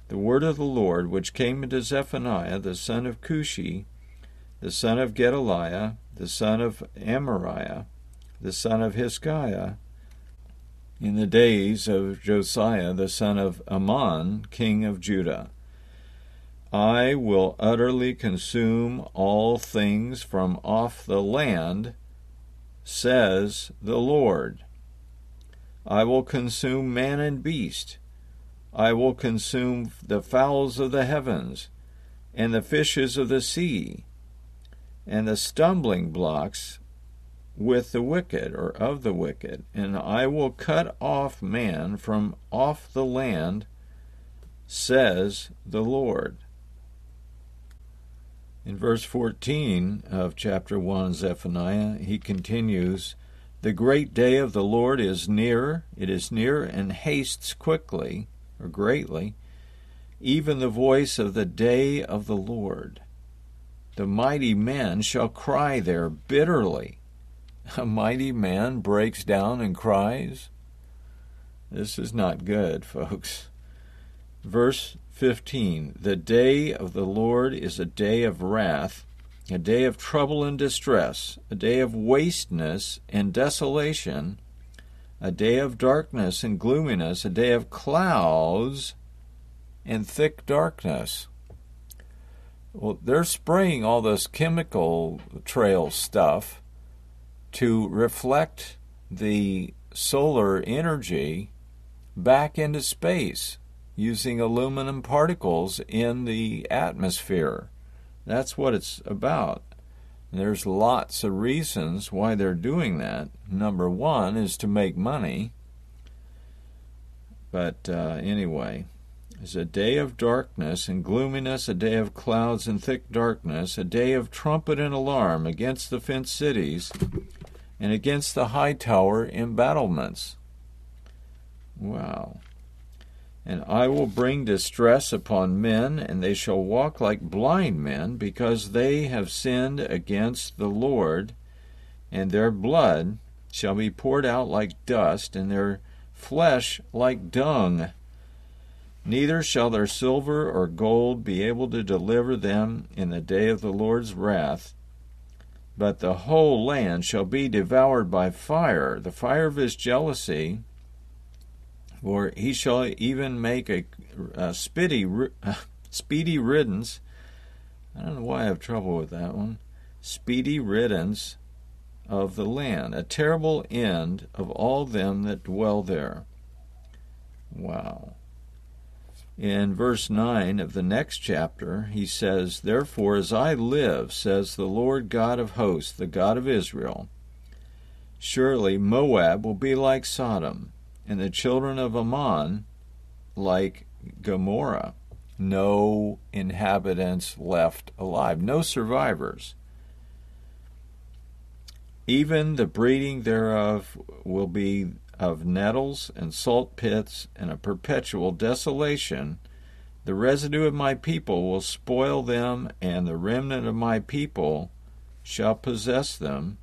The 0.06 0.16
word 0.16 0.44
of 0.44 0.56
the 0.56 0.64
Lord 0.64 1.10
which 1.10 1.34
came 1.34 1.64
into 1.64 1.82
Zephaniah, 1.82 2.60
the 2.60 2.76
son 2.76 3.06
of 3.06 3.20
Cushi, 3.20 3.84
the 4.60 4.70
son 4.70 5.00
of 5.00 5.14
Gedaliah, 5.14 5.96
the 6.14 6.28
son 6.28 6.60
of 6.60 6.84
Amariah, 6.96 7.86
the 8.40 8.52
son 8.52 8.80
of 8.80 8.94
Hizkiah, 8.94 9.76
in 11.00 11.16
the 11.16 11.26
days 11.26 11.88
of 11.88 12.22
Josiah 12.22 12.94
the 12.94 13.08
son 13.08 13.38
of 13.38 13.62
Amon, 13.68 14.46
king 14.50 14.84
of 14.84 15.00
Judah. 15.00 15.50
I 16.72 17.14
will 17.14 17.54
utterly 17.58 18.14
consume 18.14 19.06
all 19.14 19.58
things 19.58 20.22
from 20.22 20.58
off 20.64 21.04
the 21.04 21.22
land, 21.22 21.94
says 22.84 23.70
the 23.80 23.98
Lord. 23.98 24.64
I 25.86 26.04
will 26.04 26.22
consume 26.22 26.92
man 26.92 27.20
and 27.20 27.42
beast. 27.42 27.98
I 28.74 28.92
will 28.92 29.14
consume 29.14 29.92
the 30.04 30.22
fowls 30.22 30.78
of 30.78 30.90
the 30.90 31.04
heavens, 31.04 31.68
and 32.34 32.52
the 32.52 32.62
fishes 32.62 33.16
of 33.16 33.28
the 33.28 33.40
sea, 33.40 34.04
and 35.06 35.28
the 35.28 35.36
stumbling 35.36 36.10
blocks 36.10 36.78
with 37.56 37.92
the 37.92 38.02
wicked 38.02 38.54
or 38.54 38.70
of 38.76 39.02
the 39.02 39.14
wicked, 39.14 39.64
and 39.74 39.96
I 39.96 40.26
will 40.26 40.50
cut 40.50 40.94
off 41.00 41.40
man 41.40 41.96
from 41.96 42.36
off 42.50 42.92
the 42.92 43.04
land, 43.04 43.66
says 44.66 45.50
the 45.64 45.82
Lord. 45.82 46.36
In 48.64 48.76
verse 48.76 49.04
14 49.04 50.02
of 50.10 50.36
chapter 50.36 50.78
1 50.78 51.14
Zephaniah, 51.14 51.98
he 51.98 52.18
continues, 52.18 53.14
The 53.62 53.72
great 53.72 54.12
day 54.12 54.36
of 54.36 54.52
the 54.52 54.64
Lord 54.64 55.00
is 55.00 55.28
near, 55.28 55.84
it 55.96 56.10
is 56.10 56.32
near 56.32 56.62
and 56.62 56.92
hastes 56.92 57.54
quickly, 57.54 58.28
or 58.60 58.68
greatly, 58.68 59.34
even 60.20 60.58
the 60.58 60.68
voice 60.68 61.18
of 61.18 61.34
the 61.34 61.44
day 61.44 62.02
of 62.02 62.26
the 62.26 62.36
Lord. 62.36 63.00
The 63.94 64.06
mighty 64.06 64.52
men 64.52 65.00
shall 65.00 65.28
cry 65.28 65.80
there 65.80 66.10
bitterly 66.10 66.98
a 67.76 67.84
mighty 67.86 68.32
man 68.32 68.80
breaks 68.80 69.24
down 69.24 69.60
and 69.60 69.74
cries? 69.74 70.50
This 71.70 71.98
is 71.98 72.14
not 72.14 72.44
good, 72.44 72.84
folks. 72.84 73.48
Verse 74.44 74.96
15 75.12 75.98
The 76.00 76.16
day 76.16 76.72
of 76.72 76.92
the 76.92 77.04
Lord 77.04 77.54
is 77.54 77.80
a 77.80 77.84
day 77.84 78.22
of 78.22 78.42
wrath, 78.42 79.04
a 79.50 79.58
day 79.58 79.84
of 79.84 79.96
trouble 79.96 80.44
and 80.44 80.58
distress, 80.58 81.38
a 81.50 81.54
day 81.54 81.80
of 81.80 81.94
wasteness 81.94 83.00
and 83.08 83.32
desolation, 83.32 84.38
a 85.20 85.30
day 85.30 85.58
of 85.58 85.78
darkness 85.78 86.44
and 86.44 86.58
gloominess, 86.60 87.24
a 87.24 87.30
day 87.30 87.52
of 87.52 87.70
clouds 87.70 88.94
and 89.84 90.06
thick 90.06 90.44
darkness. 90.46 91.28
Well, 92.72 92.98
they're 93.02 93.24
spraying 93.24 93.84
all 93.84 94.02
this 94.02 94.26
chemical 94.26 95.20
trail 95.44 95.90
stuff 95.90 96.60
to 97.56 97.88
reflect 97.88 98.76
the 99.10 99.72
solar 99.94 100.62
energy 100.66 101.50
back 102.14 102.58
into 102.58 102.82
space 102.82 103.56
using 103.94 104.38
aluminum 104.38 105.00
particles 105.00 105.80
in 105.88 106.26
the 106.26 106.66
atmosphere. 106.70 107.70
That's 108.26 108.58
what 108.58 108.74
it's 108.74 109.00
about. 109.06 109.62
There's 110.30 110.66
lots 110.66 111.24
of 111.24 111.32
reasons 111.32 112.12
why 112.12 112.34
they're 112.34 112.52
doing 112.52 112.98
that. 112.98 113.30
Number 113.50 113.88
one 113.88 114.36
is 114.36 114.58
to 114.58 114.66
make 114.66 114.98
money. 114.98 115.52
But 117.50 117.88
uh, 117.88 118.20
anyway, 118.22 118.84
it's 119.42 119.54
a 119.54 119.64
day 119.64 119.98
of 119.98 120.16
darkness 120.16 120.88
and 120.88 121.04
gloominess, 121.04 121.68
a 121.68 121.74
day 121.74 121.94
of 121.94 122.14
clouds 122.14 122.66
and 122.66 122.82
thick 122.82 123.10
darkness, 123.10 123.76
a 123.78 123.84
day 123.84 124.12
of 124.12 124.30
trumpet 124.30 124.80
and 124.80 124.94
alarm 124.94 125.46
against 125.46 125.90
the 125.90 126.00
fenced 126.00 126.34
cities, 126.34 126.90
and 127.78 127.92
against 127.92 128.34
the 128.34 128.48
high 128.48 128.72
tower 128.72 129.26
embattlements. 129.26 130.36
Wow. 131.78 132.40
And 133.44 133.62
I 133.68 133.86
will 133.86 134.06
bring 134.06 134.44
distress 134.44 135.12
upon 135.12 135.60
men, 135.60 135.98
and 135.98 136.22
they 136.22 136.34
shall 136.34 136.62
walk 136.62 137.00
like 137.00 137.20
blind 137.20 137.80
men, 137.80 138.16
because 138.16 138.72
they 138.72 139.04
have 139.04 139.30
sinned 139.30 139.80
against 139.80 140.56
the 140.56 140.68
Lord, 140.68 141.32
and 142.10 142.30
their 142.30 142.50
blood 142.50 143.18
shall 143.52 143.74
be 143.74 143.90
poured 143.90 144.26
out 144.26 144.48
like 144.48 144.84
dust, 144.84 145.36
and 145.36 145.50
their 145.50 145.80
flesh 146.12 146.80
like 146.92 147.30
dung. 147.30 147.90
Neither 149.04 149.42
shall 149.42 149.70
their 149.70 149.86
silver 149.86 150.50
or 150.50 150.66
gold 150.66 151.22
be 151.22 151.44
able 151.44 151.70
to 151.70 151.84
deliver 151.84 152.36
them 152.36 152.88
in 152.96 153.10
the 153.10 153.20
day 153.20 153.48
of 153.48 153.60
the 153.60 153.72
Lord's 153.72 154.14
wrath, 154.14 154.74
but 155.78 155.98
the 155.98 156.14
whole 156.14 156.64
land 156.64 157.04
shall 157.04 157.24
be 157.24 157.48
devoured 157.48 158.10
by 158.10 158.30
fire, 158.30 158.98
the 158.98 159.12
fire 159.12 159.46
of 159.46 159.56
his 159.56 159.76
jealousy, 159.76 160.60
for 162.02 162.32
he 162.36 162.52
shall 162.52 162.86
even 162.96 163.40
make 163.40 163.68
a, 163.68 163.84
a 164.34 164.50
spitty, 164.50 165.30
speedy 165.90 166.38
riddance. 166.38 167.00
I 167.98 168.02
don't 168.02 168.16
know 168.16 168.22
why 168.22 168.42
I 168.42 168.44
have 168.44 168.58
trouble 168.58 168.96
with 168.96 169.10
that 169.10 169.34
one. 169.34 169.58
Speedy 170.00 170.58
riddance 170.58 171.36
of 172.08 172.36
the 172.36 172.44
land, 172.44 172.94
a 172.94 173.02
terrible 173.02 173.64
end 173.70 174.28
of 174.34 174.50
all 174.50 174.86
them 174.86 175.24
that 175.24 175.42
dwell 175.42 175.82
there. 175.82 176.24
Wow. 177.54 178.14
In 179.38 179.74
verse 179.74 180.08
9 180.08 180.60
of 180.60 180.72
the 180.72 180.82
next 180.82 181.18
chapter, 181.18 181.90
he 181.92 182.06
says, 182.06 182.60
Therefore, 182.60 183.16
as 183.16 183.34
I 183.34 183.52
live, 183.52 184.10
says 184.12 184.56
the 184.56 184.64
Lord 184.64 185.10
God 185.10 185.38
of 185.38 185.52
hosts, 185.52 185.92
the 185.92 186.06
God 186.06 186.38
of 186.38 186.48
Israel, 186.48 187.08
surely 188.18 188.78
Moab 188.78 189.44
will 189.44 189.54
be 189.54 189.74
like 189.74 190.06
Sodom, 190.06 190.72
and 191.06 191.20
the 191.20 191.28
children 191.28 191.78
of 191.78 191.94
Ammon 191.94 192.64
like 193.34 193.86
Gomorrah. 194.22 194.94
No 195.38 196.18
inhabitants 196.32 197.36
left 197.38 197.92
alive, 197.98 198.40
no 198.40 198.62
survivors. 198.62 199.54
Even 202.06 202.56
the 202.56 202.66
breeding 202.66 203.22
thereof 203.22 203.98
will 204.24 204.46
be 204.46 204.92
of 205.18 205.44
nettles 205.44 206.10
and 206.14 206.32
salt 206.32 206.76
pits 206.76 207.28
and 207.34 207.50
a 207.50 207.56
perpetual 207.56 208.32
desolation, 208.32 209.38
the 210.04 210.14
residue 210.14 210.64
of 210.64 210.74
my 210.74 210.94
people 210.94 211.50
will 211.50 211.60
spoil 211.60 212.22
them, 212.22 212.70
and 212.80 213.06
the 213.06 213.16
remnant 213.16 213.66
of 213.66 213.74
my 213.74 213.98
people 213.98 214.70
shall 215.22 215.54
possess 215.54 216.16
them. 216.16 216.58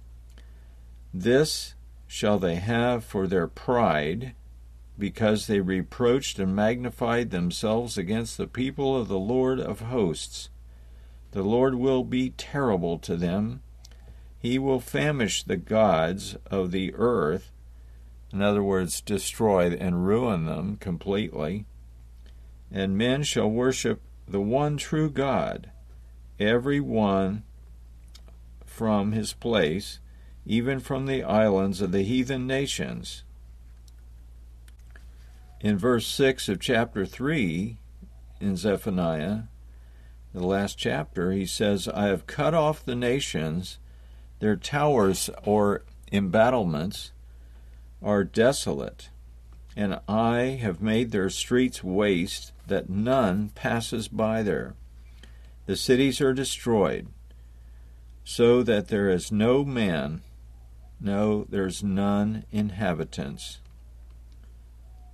This 1.13 1.75
shall 2.07 2.39
they 2.39 2.55
have 2.55 3.03
for 3.03 3.27
their 3.27 3.47
pride, 3.47 4.33
because 4.97 5.47
they 5.47 5.59
reproached 5.59 6.39
and 6.39 6.55
magnified 6.55 7.31
themselves 7.31 7.97
against 7.97 8.37
the 8.37 8.47
people 8.47 8.95
of 8.95 9.07
the 9.07 9.19
Lord 9.19 9.59
of 9.59 9.81
hosts. 9.81 10.49
The 11.31 11.43
Lord 11.43 11.75
will 11.75 12.03
be 12.03 12.29
terrible 12.29 12.99
to 12.99 13.17
them. 13.17 13.61
He 14.39 14.59
will 14.59 14.79
famish 14.79 15.43
the 15.43 15.57
gods 15.57 16.37
of 16.51 16.71
the 16.71 16.93
earth, 16.95 17.51
in 18.33 18.41
other 18.41 18.63
words, 18.63 18.99
destroy 18.99 19.69
and 19.73 20.07
ruin 20.07 20.45
them 20.45 20.77
completely. 20.77 21.65
And 22.71 22.97
men 22.97 23.21
shall 23.21 23.49
worship 23.49 24.01
the 24.27 24.41
one 24.41 24.77
true 24.77 25.11
God, 25.11 25.69
every 26.39 26.79
one 26.79 27.43
from 28.65 29.11
his 29.11 29.33
place, 29.33 29.99
even 30.47 30.79
from 30.79 31.05
the 31.05 31.21
islands 31.21 31.79
of 31.79 31.91
the 31.91 32.01
heathen 32.01 32.47
nations. 32.47 33.23
In 35.61 35.77
verse 35.77 36.07
6 36.07 36.49
of 36.49 36.59
chapter 36.59 37.05
3 37.05 37.77
in 38.41 38.57
Zephaniah, 38.57 39.43
the 40.33 40.45
last 40.45 40.79
chapter, 40.79 41.31
he 41.31 41.45
says, 41.45 41.87
I 41.87 42.07
have 42.07 42.25
cut 42.25 42.55
off 42.55 42.83
the 42.83 42.95
nations, 42.95 43.77
their 44.39 44.55
towers 44.55 45.29
or 45.45 45.83
embattlements 46.11 47.12
are 48.03 48.23
desolate, 48.23 49.09
and 49.75 49.99
I 50.07 50.59
have 50.61 50.81
made 50.81 51.11
their 51.11 51.29
streets 51.29 51.83
waste, 51.83 52.51
that 52.67 52.89
none 52.89 53.49
passes 53.49 54.07
by 54.07 54.43
there. 54.43 54.75
The 55.65 55.75
cities 55.75 56.21
are 56.21 56.33
destroyed, 56.33 57.07
so 58.23 58.63
that 58.63 58.89
there 58.89 59.09
is 59.09 59.31
no 59.31 59.65
man, 59.65 60.21
no, 60.99 61.45
there's 61.49 61.83
none 61.83 62.45
inhabitants. 62.51 63.59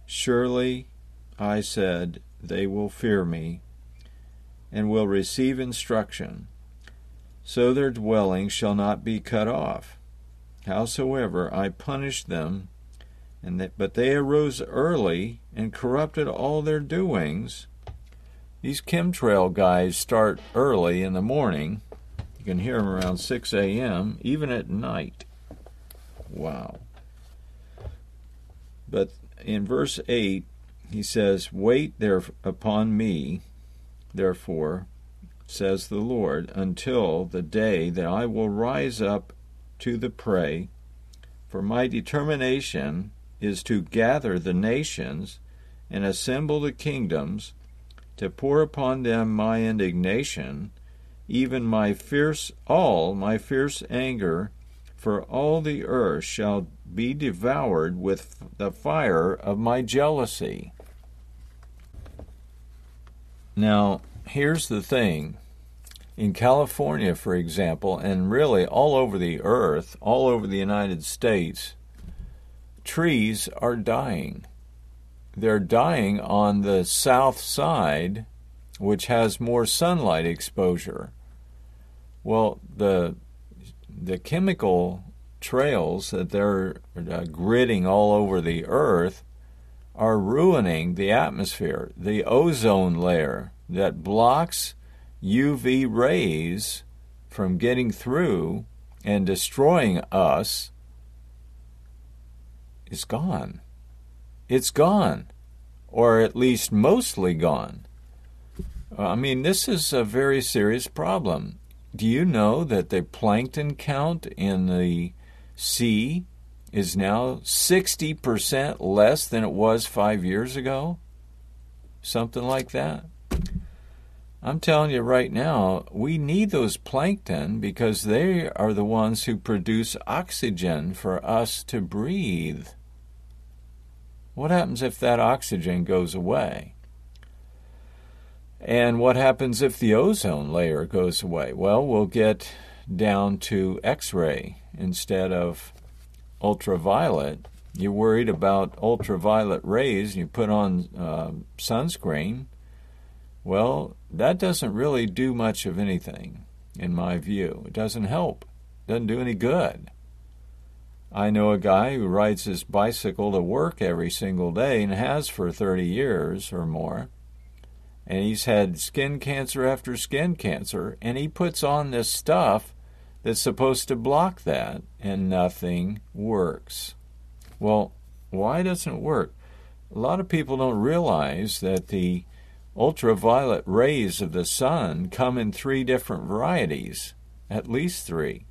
Surely, 0.05 0.87
I 1.37 1.61
said, 1.61 2.21
they 2.41 2.67
will 2.67 2.89
fear 2.89 3.23
me, 3.23 3.61
and 4.71 4.89
will 4.89 5.07
receive 5.07 5.59
instruction, 5.59 6.47
so 7.43 7.73
their 7.73 7.91
dwelling 7.91 8.49
shall 8.49 8.75
not 8.75 9.03
be 9.03 9.19
cut 9.19 9.47
off. 9.47 9.97
Howsoever 10.65 11.53
I 11.53 11.69
punish 11.69 12.23
them, 12.23 12.69
and 13.41 13.59
that, 13.59 13.71
but 13.77 13.93
they 13.93 14.13
arose 14.13 14.61
early 14.61 15.39
and 15.55 15.73
corrupted 15.73 16.27
all 16.27 16.61
their 16.61 16.79
doings. 16.79 17.67
These 18.61 18.81
chemtrail 18.81 19.53
guys 19.53 19.95
start 19.95 20.39
early 20.53 21.01
in 21.03 21.13
the 21.13 21.21
morning. 21.21 21.81
You 22.37 22.45
can 22.45 22.59
hear 22.59 22.77
them 22.77 22.89
around 22.89 23.17
6 23.17 23.53
a.m., 23.53 24.17
even 24.21 24.51
at 24.51 24.69
night. 24.69 25.23
Wow. 26.29 26.79
But 28.87 29.11
in 29.43 29.65
verse 29.65 29.99
8, 30.07 30.43
he 30.91 31.03
says, 31.03 31.53
Wait 31.53 31.93
there 31.99 32.21
upon 32.43 32.97
me, 32.97 33.41
therefore, 34.13 34.87
says 35.47 35.87
the 35.87 35.97
Lord, 35.97 36.51
until 36.53 37.25
the 37.25 37.41
day 37.41 37.89
that 37.89 38.05
I 38.05 38.25
will 38.25 38.49
rise 38.49 39.01
up 39.01 39.33
to 39.79 39.97
the 39.97 40.09
prey, 40.09 40.69
for 41.47 41.61
my 41.61 41.87
determination 41.87 43.11
is 43.41 43.63
to 43.63 43.81
gather 43.81 44.37
the 44.37 44.53
nations 44.53 45.39
and 45.89 46.03
assemble 46.03 46.59
the 46.59 46.71
kingdoms, 46.71 47.53
to 48.17 48.29
pour 48.29 48.61
upon 48.61 49.03
them 49.03 49.33
my 49.33 49.63
indignation, 49.63 50.71
even 51.27 51.63
my 51.63 51.93
fierce, 51.93 52.51
all 52.67 53.15
my 53.15 53.37
fierce 53.37 53.81
anger, 53.89 54.51
for 54.95 55.23
all 55.23 55.61
the 55.61 55.85
earth 55.85 56.25
shall 56.25 56.67
be 56.93 57.13
devoured 57.13 57.97
with 57.97 58.35
the 58.57 58.71
fire 58.71 59.33
of 59.33 59.57
my 59.57 59.81
jealousy. 59.81 60.73
Now, 63.55 64.01
here's 64.25 64.67
the 64.67 64.81
thing. 64.81 65.37
In 66.17 66.33
California, 66.33 67.15
for 67.15 67.33
example, 67.33 67.97
and 67.97 68.29
really 68.29 68.65
all 68.65 68.95
over 68.95 69.17
the 69.17 69.41
earth, 69.41 69.95
all 70.01 70.27
over 70.27 70.45
the 70.45 70.57
United 70.57 71.05
States, 71.05 71.75
trees 72.89 73.47
are 73.57 73.75
dying. 73.75 74.43
They're 75.37 75.59
dying 75.59 76.19
on 76.19 76.61
the 76.61 76.83
south 76.83 77.39
side, 77.39 78.25
which 78.79 79.05
has 79.05 79.39
more 79.39 79.67
sunlight 79.67 80.25
exposure. 80.25 81.11
Well, 82.23 82.59
the 82.75 83.15
the 83.87 84.17
chemical 84.17 85.03
trails 85.39 86.09
that 86.09 86.31
they're 86.31 86.77
uh, 86.97 87.25
gridding 87.29 87.85
all 87.85 88.11
over 88.11 88.41
the 88.41 88.65
earth 88.65 89.23
are 89.93 90.17
ruining 90.17 90.95
the 90.95 91.11
atmosphere, 91.11 91.91
the 91.95 92.23
ozone 92.23 92.95
layer 92.95 93.51
that 93.69 94.03
blocks 94.03 94.73
UV 95.21 95.85
rays 95.87 96.83
from 97.29 97.59
getting 97.59 97.91
through 97.91 98.65
and 99.05 99.27
destroying 99.27 100.01
us 100.11 100.71
is 102.89 103.05
gone. 103.05 103.61
It's 104.47 104.71
gone, 104.71 105.27
or 105.87 106.21
at 106.21 106.35
least 106.35 106.71
mostly 106.71 107.33
gone. 107.33 107.85
Uh, 108.97 109.09
I 109.09 109.15
mean, 109.15 109.43
this 109.43 109.67
is 109.67 109.93
a 109.93 110.03
very 110.03 110.41
serious 110.41 110.87
problem. 110.87 111.59
Do 111.95 112.05
you 112.05 112.25
know 112.25 112.63
that 112.63 112.89
the 112.89 113.03
plankton 113.03 113.75
count 113.75 114.25
in 114.25 114.67
the 114.67 115.13
sea 115.55 116.25
is 116.71 116.95
now 116.95 117.41
60% 117.43 118.77
less 118.79 119.27
than 119.27 119.43
it 119.43 119.51
was 119.51 119.85
five 119.85 120.23
years 120.23 120.55
ago? 120.55 120.99
Something 122.01 122.43
like 122.43 122.71
that. 122.71 123.05
I'm 124.41 124.61
telling 124.61 124.91
you 124.91 125.01
right 125.01 125.31
now, 125.31 125.85
we 125.91 126.17
need 126.17 126.51
those 126.51 126.77
plankton 126.77 127.59
because 127.59 128.03
they 128.03 128.49
are 128.51 128.73
the 128.73 128.85
ones 128.85 129.25
who 129.25 129.35
produce 129.35 129.97
oxygen 130.07 130.93
for 130.93 131.23
us 131.25 131.61
to 131.65 131.81
breathe. 131.81 132.67
What 134.39 134.51
happens 134.51 134.81
if 134.81 134.97
that 134.99 135.19
oxygen 135.19 135.83
goes 135.83 136.15
away? 136.15 136.73
And 138.61 138.97
what 138.97 139.17
happens 139.17 139.61
if 139.61 139.77
the 139.77 139.93
ozone 139.93 140.53
layer 140.53 140.85
goes 140.85 141.21
away? 141.21 141.51
Well, 141.51 141.85
we'll 141.85 142.05
get 142.05 142.49
down 142.89 143.39
to 143.39 143.81
X 143.83 144.13
ray 144.13 144.61
instead 144.77 145.33
of 145.33 145.73
ultraviolet. 146.41 147.49
You're 147.73 147.91
worried 147.91 148.29
about 148.29 148.81
ultraviolet 148.81 149.59
rays, 149.65 150.11
and 150.11 150.19
you 150.19 150.27
put 150.27 150.49
on 150.49 150.87
uh, 150.97 151.31
sunscreen. 151.57 152.45
Well, 153.43 153.97
that 154.09 154.37
doesn't 154.37 154.73
really 154.73 155.05
do 155.05 155.33
much 155.33 155.65
of 155.65 155.77
anything, 155.77 156.45
in 156.79 156.95
my 156.95 157.17
view. 157.17 157.63
It 157.67 157.73
doesn't 157.73 158.05
help, 158.05 158.45
it 158.87 158.93
doesn't 158.93 159.07
do 159.07 159.19
any 159.19 159.33
good. 159.33 159.91
I 161.11 161.31
know 161.31 161.51
a 161.51 161.57
guy 161.57 161.95
who 161.95 162.07
rides 162.07 162.43
his 162.43 162.63
bicycle 162.63 163.31
to 163.31 163.41
work 163.41 163.81
every 163.81 164.11
single 164.11 164.51
day 164.51 164.83
and 164.83 164.93
has 164.93 165.27
for 165.27 165.51
30 165.51 165.85
years 165.85 166.53
or 166.53 166.67
more. 166.67 167.09
And 168.05 168.23
he's 168.23 168.45
had 168.45 168.79
skin 168.79 169.19
cancer 169.19 169.65
after 169.65 169.97
skin 169.97 170.35
cancer, 170.35 170.97
and 171.01 171.17
he 171.17 171.27
puts 171.27 171.63
on 171.63 171.91
this 171.91 172.09
stuff 172.09 172.75
that's 173.23 173.39
supposed 173.39 173.87
to 173.87 173.95
block 173.95 174.43
that, 174.43 174.83
and 174.99 175.29
nothing 175.29 175.99
works. 176.13 176.95
Well, 177.59 177.91
why 178.29 178.61
doesn't 178.61 178.93
it 178.93 179.01
work? 179.01 179.33
A 179.93 179.97
lot 179.97 180.19
of 180.19 180.29
people 180.29 180.57
don't 180.57 180.79
realize 180.79 181.59
that 181.61 181.87
the 181.87 182.23
ultraviolet 182.77 183.63
rays 183.65 184.21
of 184.21 184.31
the 184.31 184.45
sun 184.45 185.09
come 185.09 185.37
in 185.37 185.51
three 185.51 185.83
different 185.83 186.25
varieties, 186.25 187.15
at 187.49 187.67
least 187.67 188.05
three 188.05 188.45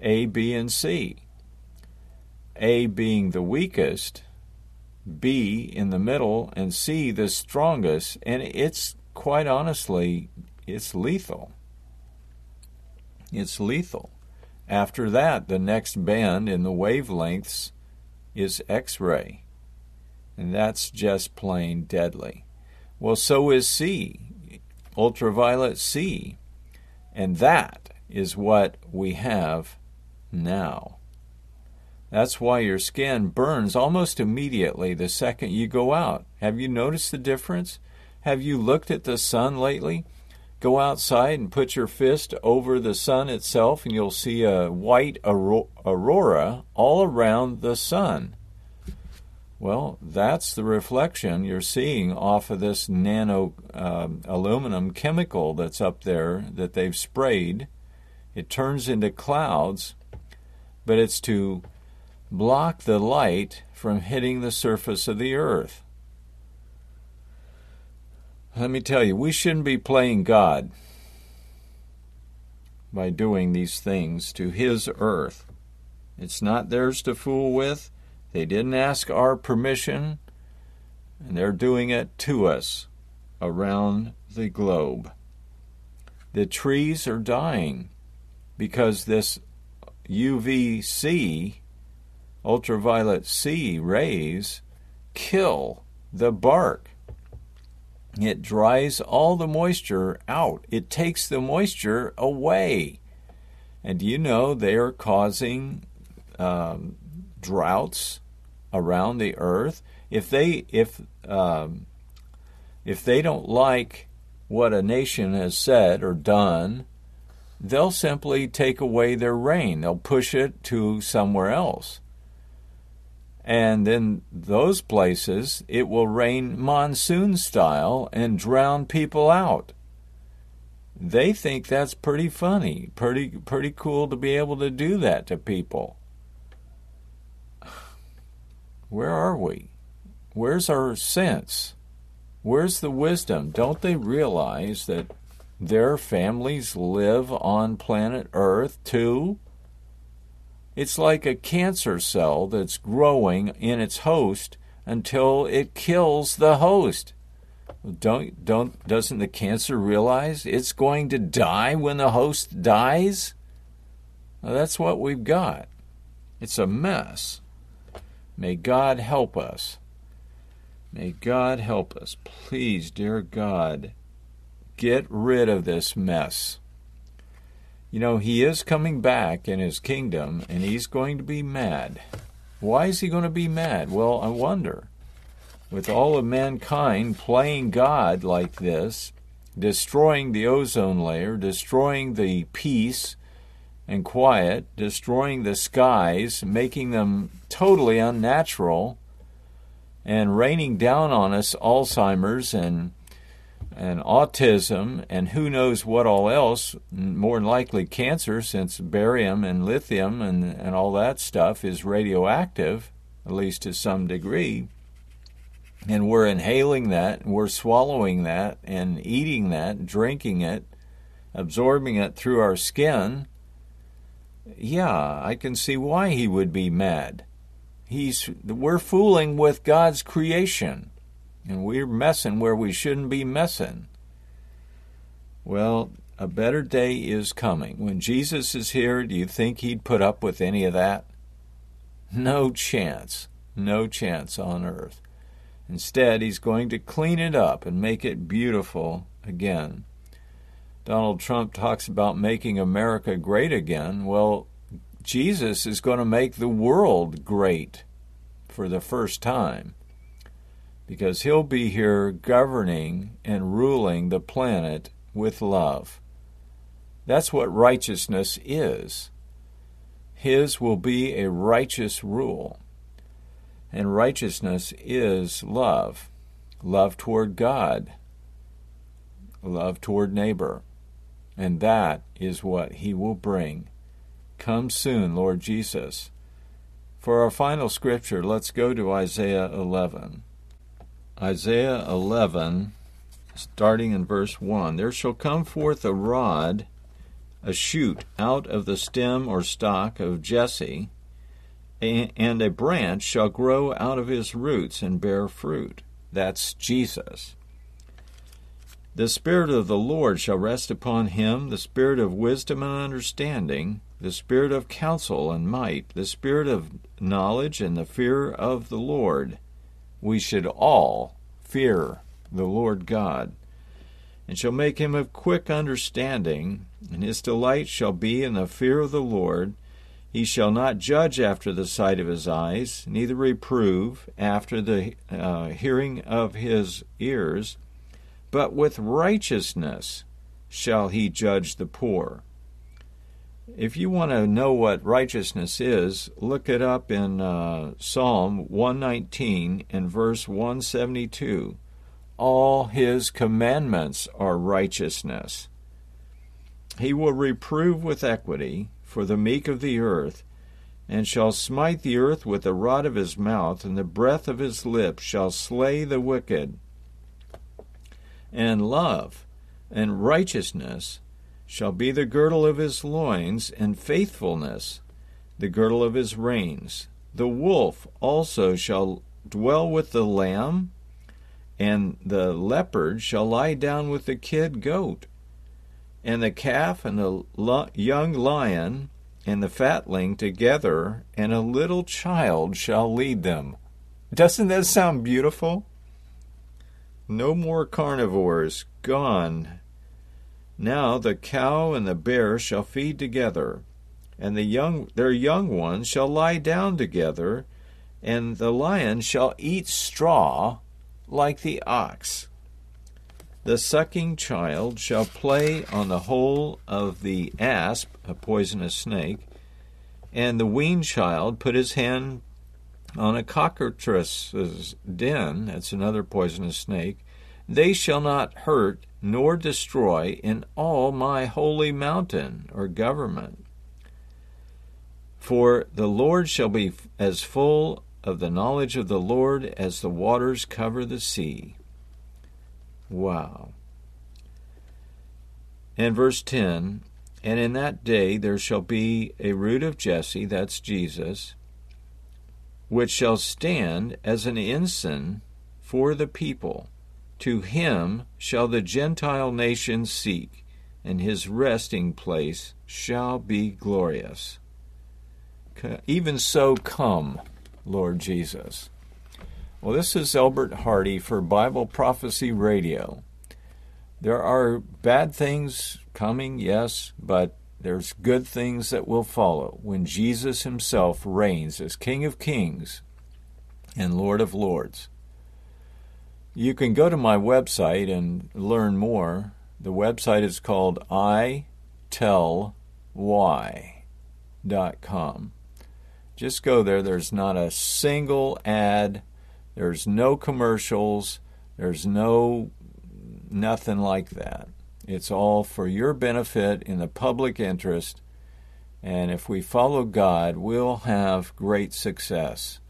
A, 0.00 0.26
B, 0.26 0.52
and 0.52 0.70
C. 0.70 1.16
A 2.60 2.86
being 2.86 3.30
the 3.30 3.42
weakest, 3.42 4.22
B 5.18 5.62
in 5.74 5.90
the 5.90 5.98
middle, 5.98 6.52
and 6.54 6.72
C 6.72 7.10
the 7.10 7.28
strongest. 7.28 8.18
And 8.22 8.42
it's 8.42 8.94
quite 9.14 9.46
honestly, 9.46 10.28
it's 10.66 10.94
lethal. 10.94 11.52
It's 13.32 13.58
lethal. 13.58 14.10
After 14.68 15.10
that, 15.10 15.48
the 15.48 15.58
next 15.58 16.04
band 16.04 16.48
in 16.48 16.62
the 16.62 16.70
wavelengths 16.70 17.72
is 18.34 18.62
X 18.68 19.00
ray. 19.00 19.42
And 20.36 20.54
that's 20.54 20.90
just 20.90 21.34
plain 21.34 21.84
deadly. 21.84 22.44
Well, 22.98 23.16
so 23.16 23.50
is 23.50 23.66
C, 23.66 24.20
ultraviolet 24.96 25.78
C. 25.78 26.38
And 27.14 27.38
that 27.38 27.90
is 28.08 28.36
what 28.36 28.76
we 28.92 29.14
have 29.14 29.76
now. 30.30 30.99
That's 32.10 32.40
why 32.40 32.60
your 32.60 32.78
skin 32.78 33.28
burns 33.28 33.76
almost 33.76 34.18
immediately 34.18 34.94
the 34.94 35.08
second 35.08 35.52
you 35.52 35.68
go 35.68 35.94
out. 35.94 36.26
Have 36.40 36.58
you 36.58 36.68
noticed 36.68 37.12
the 37.12 37.18
difference? 37.18 37.78
Have 38.22 38.42
you 38.42 38.58
looked 38.58 38.90
at 38.90 39.04
the 39.04 39.16
sun 39.16 39.58
lately? 39.58 40.04
Go 40.58 40.78
outside 40.78 41.38
and 41.38 41.50
put 41.50 41.74
your 41.74 41.86
fist 41.86 42.34
over 42.42 42.78
the 42.78 42.94
sun 42.94 43.30
itself, 43.30 43.86
and 43.86 43.94
you'll 43.94 44.10
see 44.10 44.42
a 44.42 44.70
white 44.70 45.18
aurora 45.24 46.64
all 46.74 47.02
around 47.02 47.62
the 47.62 47.76
sun. 47.76 48.36
Well, 49.58 49.98
that's 50.02 50.54
the 50.54 50.64
reflection 50.64 51.44
you're 51.44 51.60
seeing 51.60 52.12
off 52.12 52.50
of 52.50 52.60
this 52.60 52.88
nano 52.88 53.54
um, 53.72 54.22
aluminum 54.26 54.90
chemical 54.92 55.54
that's 55.54 55.80
up 55.80 56.04
there 56.04 56.44
that 56.54 56.72
they've 56.72 56.96
sprayed. 56.96 57.68
It 58.34 58.50
turns 58.50 58.88
into 58.88 59.10
clouds, 59.10 59.94
but 60.84 60.98
it's 60.98 61.20
to 61.22 61.62
block 62.30 62.82
the 62.82 62.98
light 62.98 63.64
from 63.72 64.00
hitting 64.00 64.40
the 64.40 64.52
surface 64.52 65.08
of 65.08 65.18
the 65.18 65.34
earth. 65.34 65.82
Let 68.56 68.70
me 68.70 68.80
tell 68.80 69.04
you, 69.04 69.16
we 69.16 69.32
shouldn't 69.32 69.64
be 69.64 69.78
playing 69.78 70.24
God 70.24 70.70
by 72.92 73.10
doing 73.10 73.52
these 73.52 73.80
things 73.80 74.32
to 74.34 74.50
His 74.50 74.88
earth. 74.98 75.46
It's 76.18 76.42
not 76.42 76.68
theirs 76.68 77.02
to 77.02 77.14
fool 77.14 77.52
with. 77.52 77.90
They 78.32 78.44
didn't 78.44 78.74
ask 78.74 79.10
our 79.10 79.36
permission, 79.36 80.18
and 81.18 81.36
they're 81.36 81.52
doing 81.52 81.90
it 81.90 82.16
to 82.18 82.46
us 82.46 82.86
around 83.40 84.12
the 84.34 84.48
globe. 84.48 85.12
The 86.32 86.46
trees 86.46 87.06
are 87.06 87.18
dying 87.18 87.88
because 88.58 89.04
this 89.04 89.38
UVC, 90.08 91.59
ultraviolet 92.44 93.26
C 93.26 93.78
rays, 93.78 94.62
kill 95.14 95.84
the 96.12 96.32
bark. 96.32 96.90
It 98.20 98.42
dries 98.42 99.00
all 99.00 99.36
the 99.36 99.46
moisture 99.46 100.18
out. 100.28 100.64
It 100.70 100.90
takes 100.90 101.28
the 101.28 101.40
moisture 101.40 102.12
away. 102.18 102.98
And 103.84 104.02
you 104.02 104.18
know 104.18 104.52
they 104.52 104.74
are 104.74 104.92
causing 104.92 105.84
um, 106.38 106.96
droughts 107.40 108.20
around 108.72 109.18
the 109.18 109.36
earth? 109.36 109.82
If 110.10 110.30
they 110.30 110.64
if 110.70 111.00
um, 111.28 111.86
if 112.84 113.04
they 113.04 113.22
don't 113.22 113.48
like 113.48 114.08
what 114.48 114.72
a 114.72 114.82
nation 114.82 115.34
has 115.34 115.56
said 115.56 116.02
or 116.02 116.14
done, 116.14 116.86
they'll 117.60 117.92
simply 117.92 118.48
take 118.48 118.80
away 118.80 119.14
their 119.14 119.36
rain. 119.36 119.82
They'll 119.82 119.96
push 119.96 120.34
it 120.34 120.62
to 120.64 121.00
somewhere 121.00 121.50
else. 121.50 122.00
And 123.50 123.88
in 123.88 124.22
those 124.30 124.80
places, 124.80 125.64
it 125.66 125.88
will 125.88 126.06
rain 126.06 126.56
monsoon 126.56 127.36
style 127.36 128.08
and 128.12 128.38
drown 128.38 128.86
people 128.86 129.28
out. 129.28 129.72
They 130.94 131.32
think 131.32 131.66
that's 131.66 131.92
pretty 131.92 132.28
funny, 132.28 132.90
pretty 132.94 133.30
pretty 133.30 133.72
cool 133.74 134.06
to 134.06 134.14
be 134.14 134.36
able 134.36 134.56
to 134.58 134.70
do 134.70 134.98
that 134.98 135.26
to 135.26 135.36
people. 135.36 135.96
Where 138.88 139.10
are 139.10 139.36
we? 139.36 139.70
Where's 140.32 140.70
our 140.70 140.94
sense? 140.94 141.74
Where's 142.42 142.78
the 142.78 142.92
wisdom? 142.92 143.50
Don't 143.50 143.80
they 143.80 143.96
realize 143.96 144.86
that 144.86 145.10
their 145.58 145.98
families 145.98 146.76
live 146.76 147.32
on 147.32 147.78
planet 147.78 148.28
Earth 148.32 148.78
too? 148.84 149.40
It's 150.76 150.98
like 150.98 151.26
a 151.26 151.34
cancer 151.34 151.98
cell 151.98 152.46
that's 152.46 152.78
growing 152.78 153.48
in 153.48 153.80
its 153.80 153.98
host 153.98 154.56
until 154.86 155.46
it 155.46 155.74
kills 155.74 156.36
the 156.36 156.58
host. 156.58 157.12
Don't 157.98 158.44
don't 158.44 158.86
doesn't 158.86 159.18
the 159.18 159.28
cancer 159.28 159.78
realize 159.78 160.44
it's 160.44 160.72
going 160.72 161.08
to 161.08 161.18
die 161.18 161.74
when 161.74 161.96
the 161.96 162.10
host 162.10 162.62
dies? 162.62 163.34
Well, 164.42 164.54
that's 164.54 164.78
what 164.78 165.00
we've 165.00 165.24
got. 165.24 165.68
It's 166.40 166.58
a 166.58 166.66
mess. 166.66 167.40
May 168.36 168.56
God 168.56 169.00
help 169.00 169.36
us. 169.36 169.78
May 170.92 171.12
God 171.12 171.60
help 171.60 171.96
us. 171.96 172.16
Please, 172.24 172.90
dear 172.90 173.20
God, 173.20 173.92
get 174.76 175.06
rid 175.08 175.48
of 175.48 175.64
this 175.64 175.94
mess. 175.94 176.58
You 177.90 177.98
know, 177.98 178.18
he 178.18 178.44
is 178.44 178.62
coming 178.62 179.00
back 179.00 179.48
in 179.48 179.58
his 179.58 179.80
kingdom, 179.80 180.44
and 180.48 180.62
he's 180.62 180.86
going 180.86 181.18
to 181.18 181.24
be 181.24 181.42
mad. 181.42 182.00
Why 182.60 182.86
is 182.86 183.00
he 183.00 183.08
going 183.08 183.24
to 183.24 183.30
be 183.30 183.48
mad? 183.48 183.90
Well, 183.90 184.20
I 184.22 184.28
wonder. 184.28 184.84
With 185.70 185.88
all 185.88 186.16
of 186.16 186.24
mankind 186.24 187.18
playing 187.18 187.70
God 187.70 188.22
like 188.22 188.56
this, 188.56 189.12
destroying 189.58 190.30
the 190.32 190.46
ozone 190.46 191.00
layer, 191.00 191.36
destroying 191.36 192.14
the 192.14 192.44
peace 192.52 193.16
and 193.88 194.04
quiet, 194.04 194.66
destroying 194.76 195.42
the 195.42 195.56
skies, 195.56 196.44
making 196.44 196.90
them 196.90 197.30
totally 197.48 197.98
unnatural, 197.98 198.98
and 200.04 200.36
raining 200.36 200.76
down 200.76 201.10
on 201.10 201.32
us 201.32 201.56
Alzheimer's 201.60 202.54
and 202.54 202.92
and 203.76 204.00
autism 204.00 205.04
and 205.08 205.28
who 205.28 205.48
knows 205.48 205.84
what 205.84 206.06
all 206.06 206.28
else, 206.28 206.74
more 206.90 207.38
than 207.38 207.46
likely 207.46 207.86
cancer, 207.86 208.42
since 208.42 208.78
barium 208.78 209.44
and 209.44 209.64
lithium 209.64 210.20
and, 210.20 210.44
and 210.44 210.74
all 210.74 210.92
that 210.92 211.20
stuff 211.20 211.64
is 211.64 211.84
radioactive, 211.84 212.90
at 213.24 213.32
least 213.32 213.62
to 213.62 213.72
some 213.72 214.06
degree. 214.06 214.68
And 215.88 216.08
we're 216.08 216.26
inhaling 216.26 216.90
that, 216.90 217.26
we're 217.26 217.48
swallowing 217.48 218.24
that, 218.24 218.58
and 218.64 219.04
eating 219.04 219.50
that, 219.50 219.86
drinking 219.86 220.42
it, 220.42 220.64
absorbing 221.32 221.96
it 221.96 222.16
through 222.16 222.40
our 222.40 222.56
skin. 222.56 223.26
Yeah, 224.58 225.20
I 225.22 225.36
can 225.36 225.54
see 225.54 225.76
why 225.76 226.10
he 226.10 226.28
would 226.28 226.52
be 226.52 226.70
mad. 226.70 227.24
He's 227.84 228.28
we're 228.44 228.78
fooling 228.78 229.36
with 229.36 229.64
God's 229.64 230.02
creation. 230.02 230.89
And 231.50 231.64
we're 231.64 231.84
messing 231.84 232.38
where 232.38 232.54
we 232.54 232.70
shouldn't 232.70 233.10
be 233.10 233.24
messing. 233.24 233.88
Well, 235.44 235.90
a 236.16 236.28
better 236.28 236.62
day 236.62 236.94
is 236.94 237.32
coming. 237.32 237.76
When 237.78 237.98
Jesus 237.98 238.54
is 238.54 238.70
here, 238.70 239.02
do 239.02 239.16
you 239.16 239.26
think 239.26 239.58
he'd 239.58 239.82
put 239.82 240.00
up 240.00 240.22
with 240.22 240.40
any 240.40 240.62
of 240.64 240.74
that? 240.74 241.06
No 242.12 242.50
chance. 242.50 243.26
No 243.56 243.88
chance 243.88 244.38
on 244.38 244.64
earth. 244.64 245.00
Instead, 245.68 246.22
he's 246.22 246.38
going 246.38 246.68
to 246.68 246.78
clean 246.78 247.18
it 247.18 247.34
up 247.34 247.66
and 247.66 247.80
make 247.80 248.04
it 248.04 248.28
beautiful 248.28 249.08
again. 249.24 249.82
Donald 250.84 251.18
Trump 251.18 251.52
talks 251.52 251.88
about 251.88 252.16
making 252.16 252.60
America 252.60 253.16
great 253.16 253.52
again. 253.52 254.04
Well, 254.04 254.46
Jesus 255.02 255.66
is 255.66 255.80
going 255.80 255.98
to 255.98 256.04
make 256.04 256.36
the 256.36 256.46
world 256.46 257.24
great 257.24 257.82
for 258.48 258.68
the 258.68 258.80
first 258.80 259.20
time 259.20 259.74
because 260.90 261.22
he'll 261.22 261.44
be 261.44 261.68
here 261.68 262.10
governing 262.10 263.16
and 263.24 263.56
ruling 263.56 264.08
the 264.08 264.18
planet 264.18 264.90
with 265.14 265.40
love. 265.40 266.00
That's 267.06 267.32
what 267.32 267.54
righteousness 267.54 268.40
is. 268.44 269.12
His 270.14 270.60
will 270.60 270.76
be 270.76 271.14
a 271.14 271.30
righteous 271.30 272.02
rule. 272.02 272.58
And 273.72 273.94
righteousness 273.94 274.74
is 274.80 275.44
love 275.44 276.10
love 276.60 276.96
toward 276.96 277.36
God, 277.36 277.92
love 279.44 279.80
toward 279.80 280.12
neighbor. 280.12 280.62
And 281.36 281.60
that 281.60 282.02
is 282.18 282.42
what 282.42 282.72
he 282.72 282.94
will 282.94 283.14
bring. 283.14 283.68
Come 284.38 284.70
soon, 284.70 285.14
Lord 285.14 285.38
Jesus. 285.38 286.10
For 286.98 287.22
our 287.22 287.30
final 287.30 287.68
scripture, 287.68 288.24
let's 288.24 288.50
go 288.50 288.74
to 288.74 288.90
Isaiah 288.90 289.46
11. 289.52 290.24
Isaiah 291.22 291.86
11, 291.86 292.72
starting 293.34 293.92
in 293.92 294.06
verse 294.06 294.40
1 294.40 294.76
There 294.76 294.90
shall 294.90 295.12
come 295.12 295.44
forth 295.44 295.84
a 295.84 295.92
rod, 295.92 296.66
a 297.42 297.52
shoot 297.52 298.06
out 298.18 298.46
of 298.46 298.64
the 298.64 298.78
stem 298.78 299.28
or 299.28 299.42
stock 299.42 300.00
of 300.00 300.22
Jesse, 300.22 300.88
and 301.82 302.40
a 302.40 302.48
branch 302.48 303.02
shall 303.02 303.28
grow 303.28 303.74
out 303.74 303.98
of 303.98 304.08
his 304.08 304.34
roots 304.34 304.80
and 304.80 304.98
bear 304.98 305.28
fruit. 305.28 305.82
That's 306.10 306.54
Jesus. 306.54 307.36
The 308.94 309.08
Spirit 309.08 309.50
of 309.50 309.66
the 309.66 309.76
Lord 309.76 310.20
shall 310.20 310.38
rest 310.38 310.70
upon 310.70 311.08
him, 311.08 311.50
the 311.50 311.58
Spirit 311.58 311.98
of 311.98 312.14
wisdom 312.14 312.62
and 312.62 312.82
understanding, 312.82 313.82
the 314.00 314.10
Spirit 314.10 314.52
of 314.52 314.68
counsel 314.68 315.32
and 315.32 315.46
might, 315.46 315.90
the 315.90 316.06
Spirit 316.06 316.48
of 316.48 316.70
knowledge 316.98 317.60
and 317.60 317.76
the 317.76 317.84
fear 317.84 318.30
of 318.30 318.70
the 318.70 318.78
Lord 318.78 319.38
we 320.00 320.18
should 320.18 320.46
all 320.46 321.16
fear 321.40 322.00
the 322.32 322.44
Lord 322.44 322.86
God, 322.86 323.32
and 324.28 324.38
shall 324.38 324.52
make 324.52 324.78
him 324.78 324.94
of 324.94 325.12
quick 325.12 325.50
understanding, 325.50 326.66
and 326.92 327.02
his 327.02 327.20
delight 327.20 327.68
shall 327.68 327.92
be 327.92 328.22
in 328.22 328.34
the 328.34 328.46
fear 328.46 328.80
of 328.80 328.92
the 328.92 329.02
Lord. 329.02 329.54
He 330.12 330.24
shall 330.24 330.50
not 330.50 330.78
judge 330.78 331.20
after 331.20 331.52
the 331.52 331.66
sight 331.66 332.00
of 332.00 332.06
his 332.06 332.26
eyes, 332.26 332.84
neither 332.88 333.14
reprove 333.14 334.08
after 334.18 334.60
the 334.60 334.94
uh, 335.10 335.48
hearing 335.48 336.00
of 336.02 336.34
his 336.34 336.84
ears, 336.98 337.56
but 338.30 338.52
with 338.52 338.78
righteousness 338.78 340.04
shall 340.48 340.88
he 340.88 341.08
judge 341.08 341.56
the 341.56 341.66
poor. 341.66 342.22
If 343.56 343.76
you 343.76 343.90
want 343.90 344.10
to 344.12 344.26
know 344.26 344.52
what 344.52 344.84
righteousness 344.84 345.60
is, 345.60 346.10
look 346.16 346.48
it 346.48 346.62
up 346.62 346.90
in 346.90 347.20
uh, 347.20 347.72
Psalm 347.78 348.48
119 348.48 349.64
and 349.70 349.90
verse 349.90 350.28
172. 350.28 351.56
All 352.16 352.64
his 352.64 353.10
commandments 353.10 354.08
are 354.14 354.38
righteousness. 354.38 355.48
He 356.78 356.92
will 356.92 357.12
reprove 357.12 357.82
with 357.82 358.04
equity 358.04 358.70
for 358.82 359.04
the 359.04 359.16
meek 359.16 359.48
of 359.48 359.60
the 359.60 359.80
earth, 359.80 360.22
and 360.88 361.06
shall 361.06 361.32
smite 361.32 361.82
the 361.82 361.98
earth 361.98 362.26
with 362.26 362.42
the 362.42 362.54
rod 362.54 362.86
of 362.86 362.94
his 362.94 363.16
mouth, 363.16 363.64
and 363.64 363.76
the 363.76 363.84
breath 363.84 364.28
of 364.28 364.38
his 364.38 364.66
lips 364.66 365.02
shall 365.02 365.30
slay 365.30 365.84
the 365.84 366.00
wicked. 366.00 366.58
And 368.32 368.68
love 368.68 369.26
and 369.70 370.04
righteousness 370.04 371.00
shall 371.50 371.72
be 371.72 371.90
the 371.90 372.06
girdle 372.06 372.46
of 372.46 372.58
his 372.58 372.84
loins, 372.84 373.50
and 373.50 373.76
faithfulness 373.76 374.80
the 375.36 375.48
girdle 375.48 375.82
of 375.82 375.94
his 375.94 376.16
reins. 376.16 376.86
The 377.12 377.26
wolf 377.26 377.88
also 377.98 378.54
shall 378.54 379.02
dwell 379.28 379.68
with 379.68 379.90
the 379.90 380.04
lamb, 380.04 380.70
and 381.58 381.96
the 382.06 382.32
leopard 382.32 383.02
shall 383.02 383.26
lie 383.26 383.54
down 383.54 383.90
with 383.90 384.06
the 384.06 384.14
kid 384.14 384.60
goat, 384.60 385.06
and 386.04 386.22
the 386.22 386.30
calf 386.30 386.84
and 386.84 386.96
the 386.96 387.24
young 387.74 388.12
lion 388.12 388.88
and 389.26 389.42
the 389.42 389.48
fatling 389.48 390.16
together, 390.16 391.02
and 391.16 391.32
a 391.32 391.40
little 391.40 391.82
child 391.82 392.56
shall 392.56 392.94
lead 392.94 393.24
them. 393.24 393.56
Doesn't 394.14 394.46
that 394.46 394.66
sound 394.66 395.02
beautiful? 395.02 395.66
No 397.08 397.34
more 397.34 397.66
carnivores, 397.66 398.66
gone 398.82 399.59
now 400.60 400.98
the 400.98 401.14
cow 401.14 401.72
and 401.72 401.88
the 401.88 401.94
bear 401.94 402.38
shall 402.38 402.62
feed 402.62 402.98
together, 402.98 403.62
and 404.18 404.36
the 404.36 404.42
young 404.42 404.90
their 404.94 405.10
young 405.10 405.48
ones 405.48 405.88
shall 405.88 406.06
lie 406.06 406.36
down 406.36 406.76
together, 406.76 407.46
and 408.02 408.36
the 408.36 408.52
lion 408.52 409.00
shall 409.00 409.34
eat 409.38 409.66
straw 409.66 410.58
like 411.08 411.40
the 411.40 411.62
ox. 411.62 412.28
The 413.44 413.56
sucking 413.56 414.16
child 414.16 414.78
shall 414.78 415.06
play 415.06 415.64
on 415.72 415.88
the 415.88 416.00
hole 416.00 416.60
of 416.68 417.00
the 417.00 417.32
asp, 417.38 417.88
a 418.06 418.12
poisonous 418.12 418.74
snake, 418.74 419.20
and 420.12 420.38
the 420.38 420.44
weaned 420.44 420.84
child 420.84 421.38
put 421.38 421.54
his 421.54 421.72
hand 421.72 422.20
on 422.98 423.16
a 423.16 423.22
cockatrice's 423.22 424.76
den, 424.84 425.46
that's 425.46 425.72
another 425.72 426.02
poisonous 426.02 426.58
snake. 426.58 426.98
They 427.48 427.72
shall 427.72 428.02
not 428.02 428.34
hurt 428.40 428.84
nor 429.02 429.36
destroy 429.36 430.18
in 430.22 430.44
all 430.56 430.92
my 430.92 431.26
holy 431.26 431.72
mountain 431.72 432.48
or 432.52 432.68
government. 432.68 433.44
For 435.18 435.66
the 435.74 435.86
Lord 435.86 436.28
shall 436.28 436.48
be 436.48 436.72
as 436.98 437.22
full 437.22 437.82
of 438.02 438.18
the 438.18 438.30
knowledge 438.30 438.76
of 438.76 438.88
the 438.88 439.00
Lord 439.00 439.46
as 439.56 439.80
the 439.80 439.90
waters 439.90 440.44
cover 440.44 440.84
the 440.84 441.00
sea. 441.00 441.54
Wow. 442.88 443.50
And 445.76 445.94
verse 445.94 446.22
10 446.22 446.82
And 447.22 447.40
in 447.40 447.52
that 447.52 447.84
day 447.84 448.16
there 448.16 448.38
shall 448.38 448.60
be 448.60 449.12
a 449.20 449.32
root 449.32 449.62
of 449.62 449.78
Jesse, 449.78 450.24
that's 450.24 450.60
Jesus, 450.60 451.34
which 452.68 452.90
shall 452.90 453.16
stand 453.16 453.96
as 454.02 454.26
an 454.26 454.36
ensign 454.36 455.20
for 455.60 455.94
the 455.94 456.06
people. 456.06 456.68
To 457.20 457.42
him 457.42 458.04
shall 458.16 458.48
the 458.48 458.62
Gentile 458.62 459.30
nations 459.30 459.90
seek, 459.92 460.44
and 460.82 461.00
his 461.00 461.28
resting 461.28 461.92
place 461.92 462.54
shall 462.64 463.18
be 463.18 463.50
glorious. 463.50 464.38
Even 465.86 466.18
so, 466.18 466.56
come, 466.56 467.20
Lord 467.66 467.98
Jesus. 467.98 468.70
Well, 469.60 469.74
this 469.74 469.94
is 469.94 470.16
Elbert 470.16 470.54
Hardy 470.54 470.98
for 470.98 471.20
Bible 471.20 471.66
Prophecy 471.66 472.32
Radio. 472.32 473.02
There 474.00 474.22
are 474.22 474.58
bad 474.58 475.14
things 475.14 475.76
coming, 475.92 476.38
yes, 476.38 476.94
but 476.98 477.36
there's 477.60 477.92
good 477.92 478.26
things 478.26 478.70
that 478.70 478.88
will 478.88 479.04
follow 479.04 479.58
when 479.62 479.84
Jesus 479.84 480.44
himself 480.44 481.02
reigns 481.04 481.60
as 481.60 481.76
King 481.76 482.06
of 482.06 482.18
Kings 482.18 482.80
and 483.76 483.98
Lord 483.98 484.22
of 484.22 484.32
Lords. 484.32 484.88
You 486.34 486.54
can 486.54 486.74
go 486.74 486.88
to 486.88 486.96
my 486.96 487.16
website 487.16 487.92
and 487.92 488.30
learn 488.34 488.76
more. 488.76 489.32
The 489.58 489.72
website 489.72 490.22
is 490.22 490.38
called 490.38 490.78
itellwhy.com. 490.88 492.52
Just 496.14 496.42
go 496.42 496.62
there. 496.62 496.82
There's 496.82 497.12
not 497.12 497.36
a 497.36 497.50
single 497.50 498.38
ad, 498.44 499.02
there's 499.54 499.86
no 499.86 500.16
commercials, 500.16 501.18
there's 501.56 501.84
no 501.84 502.50
nothing 503.28 503.78
like 503.78 504.10
that. 504.10 504.48
It's 504.86 505.10
all 505.10 505.42
for 505.44 505.66
your 505.66 505.92
benefit 505.94 506.62
in 506.62 506.78
the 506.78 506.88
public 506.88 507.40
interest. 507.40 508.00
And 508.82 509.10
if 509.10 509.28
we 509.28 509.40
follow 509.42 509.84
God, 509.84 510.36
we'll 510.36 510.76
have 510.78 511.34
great 511.36 511.72
success 511.72 512.60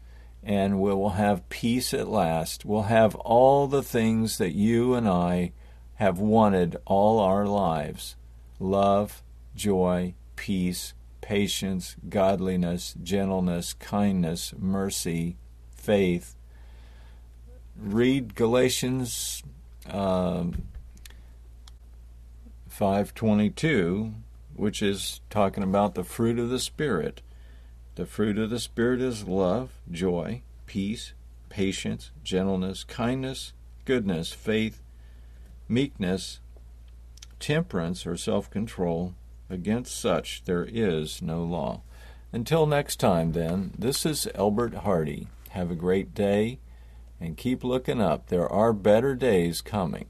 and 0.43 0.79
we 0.79 0.93
will 0.93 1.11
have 1.11 1.47
peace 1.49 1.93
at 1.93 2.07
last. 2.07 2.65
We'll 2.65 2.83
have 2.83 3.15
all 3.15 3.67
the 3.67 3.83
things 3.83 4.37
that 4.37 4.53
you 4.53 4.93
and 4.93 5.07
I 5.07 5.51
have 5.95 6.19
wanted 6.19 6.77
all 6.85 7.19
our 7.19 7.45
lives 7.45 8.15
love, 8.59 9.23
joy, 9.55 10.13
peace, 10.35 10.93
patience, 11.21 11.95
godliness, 12.09 12.95
gentleness, 13.01 13.73
kindness, 13.73 14.53
mercy, 14.57 15.37
faith. 15.75 16.35
Read 17.75 18.35
Galatians 18.35 19.43
um, 19.89 20.63
5:22, 22.69 24.13
which 24.55 24.81
is 24.81 25.21
talking 25.29 25.63
about 25.63 25.95
the 25.95 26.03
fruit 26.03 26.39
of 26.39 26.49
the 26.49 26.59
spirit. 26.59 27.21
The 27.95 28.05
fruit 28.05 28.37
of 28.37 28.49
the 28.49 28.59
Spirit 28.59 29.01
is 29.01 29.27
love, 29.27 29.71
joy, 29.91 30.43
peace, 30.65 31.13
patience, 31.49 32.11
gentleness, 32.23 32.85
kindness, 32.85 33.51
goodness, 33.83 34.31
faith, 34.31 34.81
meekness, 35.67 36.39
temperance, 37.39 38.05
or 38.05 38.15
self 38.15 38.49
control. 38.49 39.13
Against 39.49 39.99
such 39.99 40.43
there 40.45 40.65
is 40.65 41.21
no 41.21 41.43
law. 41.43 41.81
Until 42.31 42.65
next 42.65 42.95
time, 43.01 43.33
then, 43.33 43.73
this 43.77 44.05
is 44.05 44.29
Elbert 44.35 44.73
Hardy. 44.73 45.27
Have 45.49 45.69
a 45.69 45.75
great 45.75 46.15
day 46.15 46.59
and 47.19 47.35
keep 47.35 47.61
looking 47.61 47.99
up. 47.99 48.27
There 48.27 48.47
are 48.47 48.71
better 48.71 49.15
days 49.15 49.61
coming. 49.61 50.05